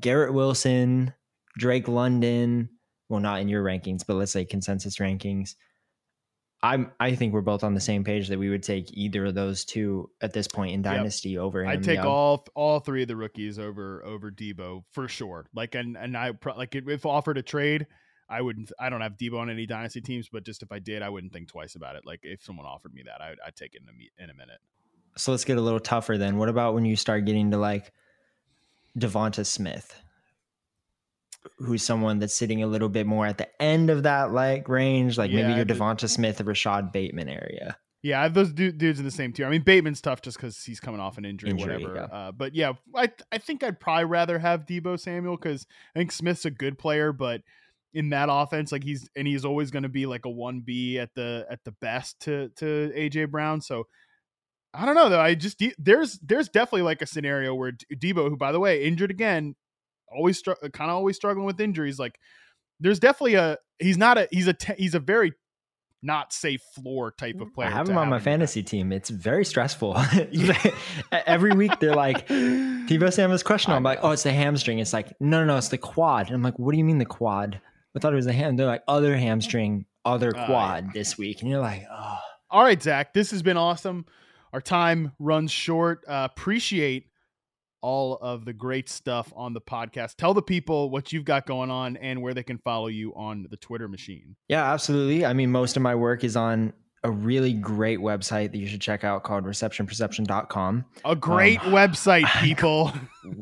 Garrett 0.00 0.34
Wilson, 0.34 1.14
Drake 1.56 1.88
London. 1.88 2.68
Well, 3.08 3.20
not 3.20 3.40
in 3.40 3.48
your 3.48 3.62
rankings, 3.62 4.02
but 4.06 4.14
let's 4.14 4.32
say 4.32 4.44
consensus 4.44 4.96
rankings. 4.96 5.54
I'm 6.62 6.92
I 7.00 7.16
think 7.16 7.32
we're 7.32 7.40
both 7.40 7.64
on 7.64 7.74
the 7.74 7.80
same 7.80 8.04
page 8.04 8.28
that 8.28 8.38
we 8.38 8.48
would 8.48 8.62
take 8.62 8.86
either 8.92 9.26
of 9.26 9.34
those 9.34 9.64
two 9.64 10.10
at 10.20 10.32
this 10.32 10.46
point 10.46 10.74
in 10.74 10.82
dynasty 10.82 11.30
yep. 11.30 11.40
over. 11.40 11.66
I 11.66 11.76
take 11.76 11.96
young. 11.96 12.06
all 12.06 12.46
all 12.54 12.78
three 12.78 13.02
of 13.02 13.08
the 13.08 13.16
rookies 13.16 13.58
over 13.58 14.04
over 14.04 14.30
Deebo 14.30 14.84
for 14.92 15.08
sure. 15.08 15.46
Like 15.54 15.74
and 15.74 15.96
and 15.96 16.16
I 16.16 16.32
like 16.56 16.76
if 16.76 17.04
offered 17.04 17.36
a 17.36 17.42
trade, 17.42 17.88
I 18.28 18.42
wouldn't. 18.42 18.70
I 18.78 18.90
don't 18.90 19.00
have 19.00 19.16
Deebo 19.16 19.40
on 19.40 19.50
any 19.50 19.66
dynasty 19.66 20.00
teams, 20.00 20.28
but 20.28 20.44
just 20.44 20.62
if 20.62 20.70
I 20.70 20.78
did, 20.78 21.02
I 21.02 21.08
wouldn't 21.08 21.32
think 21.32 21.48
twice 21.48 21.74
about 21.74 21.96
it. 21.96 22.06
Like 22.06 22.20
if 22.22 22.44
someone 22.44 22.64
offered 22.64 22.94
me 22.94 23.02
that, 23.06 23.20
I, 23.20 23.34
I'd 23.44 23.56
take 23.56 23.74
it 23.74 23.82
in 23.82 23.88
a 23.88 24.22
in 24.22 24.30
a 24.30 24.34
minute. 24.34 24.58
So 25.16 25.32
let's 25.32 25.44
get 25.44 25.58
a 25.58 25.60
little 25.60 25.80
tougher 25.80 26.16
then. 26.16 26.38
What 26.38 26.48
about 26.48 26.74
when 26.74 26.84
you 26.84 26.94
start 26.94 27.24
getting 27.24 27.50
to 27.50 27.58
like 27.58 27.92
DeVonta 28.96 29.44
Smith? 29.44 30.00
Who's 31.58 31.82
someone 31.82 32.18
that's 32.18 32.34
sitting 32.34 32.62
a 32.62 32.66
little 32.66 32.88
bit 32.88 33.06
more 33.06 33.26
at 33.26 33.38
the 33.38 33.48
end 33.62 33.90
of 33.90 34.04
that 34.04 34.32
like 34.32 34.68
range, 34.68 35.18
like 35.18 35.30
yeah, 35.30 35.42
maybe 35.42 35.56
your 35.56 35.64
DeVonta 35.64 36.08
Smith 36.08 36.40
or 36.40 36.44
Rashod 36.44 36.92
Bateman 36.92 37.28
area. 37.28 37.76
Yeah, 38.02 38.18
I 38.18 38.24
have 38.24 38.34
those 38.34 38.52
dudes 38.52 38.98
in 38.98 39.04
the 39.04 39.12
same 39.12 39.32
tier. 39.32 39.46
I 39.46 39.50
mean, 39.50 39.62
Bateman's 39.62 40.00
tough 40.00 40.22
just 40.22 40.36
because 40.36 40.64
he's 40.64 40.80
coming 40.80 41.00
off 41.00 41.18
an 41.18 41.24
injury, 41.24 41.50
injury 41.50 41.76
whatever. 41.76 41.94
Yeah. 41.94 42.16
Uh, 42.16 42.32
but 42.32 42.54
yeah, 42.54 42.72
I 42.96 43.12
I 43.30 43.38
think 43.38 43.62
I'd 43.62 43.78
probably 43.78 44.06
rather 44.06 44.40
have 44.40 44.66
Deebo 44.66 44.98
Samuel 44.98 45.36
because 45.36 45.66
I 45.94 46.00
think 46.00 46.10
Smith's 46.10 46.44
a 46.44 46.50
good 46.50 46.78
player, 46.78 47.12
but 47.12 47.42
in 47.94 48.10
that 48.10 48.28
offense, 48.30 48.72
like 48.72 48.82
he's 48.82 49.08
and 49.14 49.26
he's 49.26 49.44
always 49.44 49.70
going 49.70 49.84
to 49.84 49.88
be 49.88 50.06
like 50.06 50.24
a 50.24 50.30
one 50.30 50.62
B 50.64 50.98
at 50.98 51.10
the 51.14 51.46
at 51.48 51.60
the 51.64 51.72
best 51.72 52.20
to 52.22 52.48
to 52.56 52.92
AJ 52.96 53.30
Brown. 53.30 53.60
So 53.60 53.86
I 54.74 54.86
don't 54.86 54.94
know 54.94 55.08
though. 55.08 55.20
I 55.20 55.34
just 55.34 55.62
there's 55.78 56.18
there's 56.20 56.48
definitely 56.48 56.82
like 56.82 57.02
a 57.02 57.06
scenario 57.06 57.54
where 57.54 57.72
Deebo, 57.72 58.28
who 58.28 58.36
by 58.36 58.52
the 58.52 58.60
way 58.60 58.84
injured 58.84 59.10
again, 59.10 59.54
always 60.14 60.38
str- 60.38 60.52
kind 60.72 60.90
of 60.90 60.96
always 60.96 61.16
struggling 61.16 61.46
with 61.46 61.60
injuries. 61.60 61.98
Like 61.98 62.18
there's 62.80 62.98
definitely 62.98 63.34
a 63.34 63.58
he's 63.78 63.98
not 63.98 64.18
a 64.18 64.28
he's 64.30 64.48
a 64.48 64.52
te- 64.52 64.74
he's 64.76 64.94
a 64.94 65.00
very 65.00 65.32
not 66.02 66.32
safe 66.32 66.62
floor 66.74 67.12
type 67.16 67.40
of 67.40 67.54
player. 67.54 67.68
I 67.68 67.70
have 67.70 67.88
him 67.88 67.96
on 67.96 68.08
my 68.08 68.18
fantasy 68.18 68.62
team. 68.62 68.92
It's 68.92 69.08
very 69.08 69.44
stressful. 69.44 69.96
Every 71.12 71.52
week 71.52 71.78
they're 71.78 71.94
like, 71.94 72.26
Deebo 72.26 73.12
Samuel's 73.12 73.44
questionable. 73.44 73.76
I'm 73.76 73.84
like, 73.84 74.00
oh, 74.02 74.10
it's 74.10 74.24
the 74.24 74.32
hamstring. 74.32 74.80
It's 74.80 74.92
like, 74.92 75.12
no, 75.20 75.40
no, 75.40 75.44
no, 75.44 75.56
it's 75.58 75.68
the 75.68 75.78
quad. 75.78 76.26
And 76.26 76.34
I'm 76.34 76.42
like, 76.42 76.58
what 76.58 76.72
do 76.72 76.78
you 76.78 76.84
mean 76.84 76.98
the 76.98 77.04
quad? 77.04 77.60
I 77.94 78.00
thought 78.00 78.12
it 78.12 78.16
was 78.16 78.26
the 78.26 78.32
ham. 78.32 78.56
They're 78.56 78.66
like, 78.66 78.82
other 78.88 79.16
hamstring, 79.16 79.86
other 80.04 80.32
quad 80.32 80.86
uh, 80.86 80.90
this 80.92 81.16
week. 81.16 81.40
And 81.40 81.50
you're 81.50 81.60
like, 81.60 81.84
oh. 81.90 82.18
All 82.50 82.64
right, 82.64 82.82
Zach, 82.82 83.14
this 83.14 83.30
has 83.30 83.42
been 83.42 83.56
awesome. 83.56 84.04
Our 84.52 84.60
time 84.60 85.12
runs 85.18 85.52
short. 85.52 86.04
Uh, 86.06 86.28
appreciate 86.30 87.06
all 87.82 88.18
of 88.22 88.44
the 88.44 88.52
great 88.52 88.88
stuff 88.88 89.32
on 89.36 89.52
the 89.52 89.60
podcast. 89.60 90.16
Tell 90.16 90.32
the 90.32 90.42
people 90.42 90.90
what 90.90 91.12
you've 91.12 91.24
got 91.24 91.46
going 91.46 91.70
on 91.70 91.96
and 91.98 92.22
where 92.22 92.32
they 92.32 92.42
can 92.42 92.58
follow 92.58 92.86
you 92.86 93.14
on 93.14 93.46
the 93.50 93.56
Twitter 93.56 93.88
machine. 93.88 94.36
Yeah, 94.48 94.72
absolutely. 94.72 95.26
I 95.26 95.32
mean, 95.32 95.50
most 95.50 95.76
of 95.76 95.82
my 95.82 95.94
work 95.94 96.24
is 96.24 96.36
on 96.36 96.72
a 97.04 97.10
really 97.10 97.52
great 97.52 97.98
website 97.98 98.52
that 98.52 98.58
you 98.58 98.66
should 98.66 98.80
check 98.80 99.02
out 99.02 99.24
called 99.24 99.44
receptionperception.com. 99.44 100.84
A 101.04 101.16
great 101.16 101.60
um, 101.64 101.72
website, 101.72 102.26
people. 102.40 102.92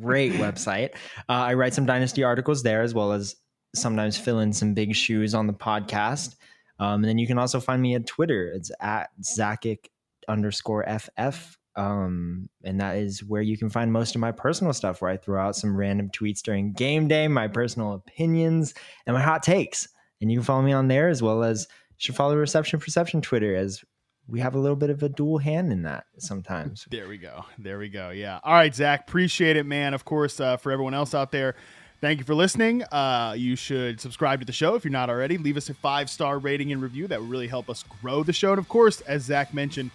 great 0.01 0.33
website. 0.33 0.95
Uh, 1.29 1.33
I 1.33 1.55
write 1.55 1.75
some 1.75 1.85
Dynasty 1.85 2.25
articles 2.25 2.63
there 2.63 2.83
as 2.83 2.95
well 2.95 3.13
as 3.13 3.37
sometimes 3.75 4.19
fill 4.19 4.41
in 4.41 4.53
some 4.53 4.75
big 4.75 4.95
shoes 4.95 5.35
on 5.35 5.47
the 5.47 5.53
podcast. 5.53 6.37
Um, 6.79 6.95
and 6.95 7.05
then 7.05 7.19
you 7.19 7.27
can 7.27 7.39
also 7.39 7.61
find 7.61 7.83
me 7.83 7.95
at 7.95 8.07
Twitter. 8.07 8.51
It's 8.55 8.71
at 8.81 9.11
Zakic 9.23 9.89
underscore 10.27 10.85
FF. 10.85 11.57
Um, 11.77 12.49
and 12.65 12.81
that 12.81 12.97
is 12.97 13.25
where 13.25 13.43
you 13.43 13.57
can 13.57 13.71
find 13.71 13.93
most 13.93 14.15
of 14.15 14.21
my 14.21 14.33
personal 14.33 14.73
stuff, 14.73 15.01
where 15.01 15.11
I 15.11 15.17
throw 15.17 15.41
out 15.41 15.57
some 15.57 15.77
random 15.77 16.11
tweets 16.11 16.43
during 16.43 16.73
game 16.73 17.09
day, 17.09 17.29
my 17.29 17.49
personal 17.49 17.95
opinions, 17.95 18.75
and 19.07 19.15
my 19.15 19.23
hot 19.23 19.43
takes. 19.43 19.89
And 20.21 20.31
you 20.31 20.39
can 20.39 20.45
follow 20.45 20.63
me 20.63 20.73
on 20.73 20.89
there 20.89 21.09
as 21.09 21.23
well 21.23 21.43
as 21.43 21.69
should 21.97 22.17
follow 22.17 22.37
Reception 22.37 22.81
Perception 22.81 23.21
Twitter 23.21 23.55
as 23.55 23.85
we 24.27 24.41
have 24.41 24.55
a 24.55 24.59
little 24.59 24.77
bit 24.77 24.91
of 24.91 25.03
a 25.03 25.09
dual 25.09 25.39
hand 25.39 25.73
in 25.73 25.83
that 25.83 26.05
sometimes. 26.19 26.87
There 26.91 27.09
we 27.09 27.19
go. 27.19 27.45
There 27.59 27.79
we 27.79 27.89
go. 27.89 28.11
Yeah. 28.11 28.39
All 28.45 28.55
right, 28.55 28.75
Zach. 28.75 29.03
Appreciate 29.09 29.57
it, 29.57 29.67
man. 29.67 29.93
Of 29.93 30.05
course, 30.05 30.41
uh, 30.41 30.57
for 30.57 30.73
everyone 30.73 30.95
else 30.95 31.15
out 31.15 31.33
there, 31.33 31.57
thank 32.01 32.19
you 32.19 32.25
for 32.25 32.35
listening. 32.35 32.83
Uh, 32.85 33.35
you 33.37 33.57
should 33.57 34.01
subscribe 34.01 34.41
to 34.41 34.47
the 34.47 34.53
show 34.53 34.75
if 34.77 34.85
you're 34.85 34.93
not 34.93 35.11
already. 35.11 35.37
Leave 35.37 35.57
us 35.57 35.69
a 35.69 35.75
five 35.75 36.09
star 36.09 36.39
rating 36.39 36.73
and 36.73 36.81
review. 36.81 37.07
That 37.07 37.21
would 37.21 37.31
really 37.31 37.49
help 37.49 37.69
us 37.69 37.85
grow 38.01 38.23
the 38.23 38.33
show. 38.33 38.51
And 38.51 38.59
of 38.59 38.69
course, 38.69 39.01
as 39.03 39.25
Zach 39.25 39.53
mentioned, 39.53 39.91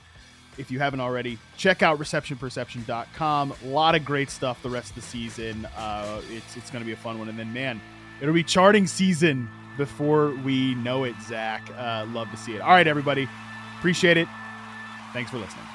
if 0.57 0.71
you 0.71 0.79
haven't 0.79 1.01
already, 1.01 1.37
check 1.57 1.83
out 1.83 1.99
receptionperception.com. 1.99 3.53
A 3.63 3.67
lot 3.67 3.95
of 3.95 4.05
great 4.05 4.29
stuff 4.29 4.61
the 4.61 4.69
rest 4.69 4.89
of 4.89 4.95
the 4.95 5.01
season. 5.01 5.67
Uh, 5.77 6.21
it's 6.29 6.57
it's 6.57 6.71
going 6.71 6.81
to 6.83 6.85
be 6.85 6.93
a 6.93 6.97
fun 6.97 7.19
one. 7.19 7.29
And 7.29 7.37
then, 7.37 7.53
man, 7.53 7.81
it'll 8.21 8.33
be 8.33 8.43
charting 8.43 8.87
season 8.87 9.49
before 9.77 10.31
we 10.43 10.75
know 10.75 11.03
it, 11.03 11.15
Zach. 11.21 11.69
Uh, 11.77 12.05
love 12.09 12.29
to 12.31 12.37
see 12.37 12.55
it. 12.55 12.61
All 12.61 12.69
right, 12.69 12.87
everybody. 12.87 13.27
Appreciate 13.77 14.17
it. 14.17 14.27
Thanks 15.13 15.31
for 15.31 15.37
listening. 15.37 15.74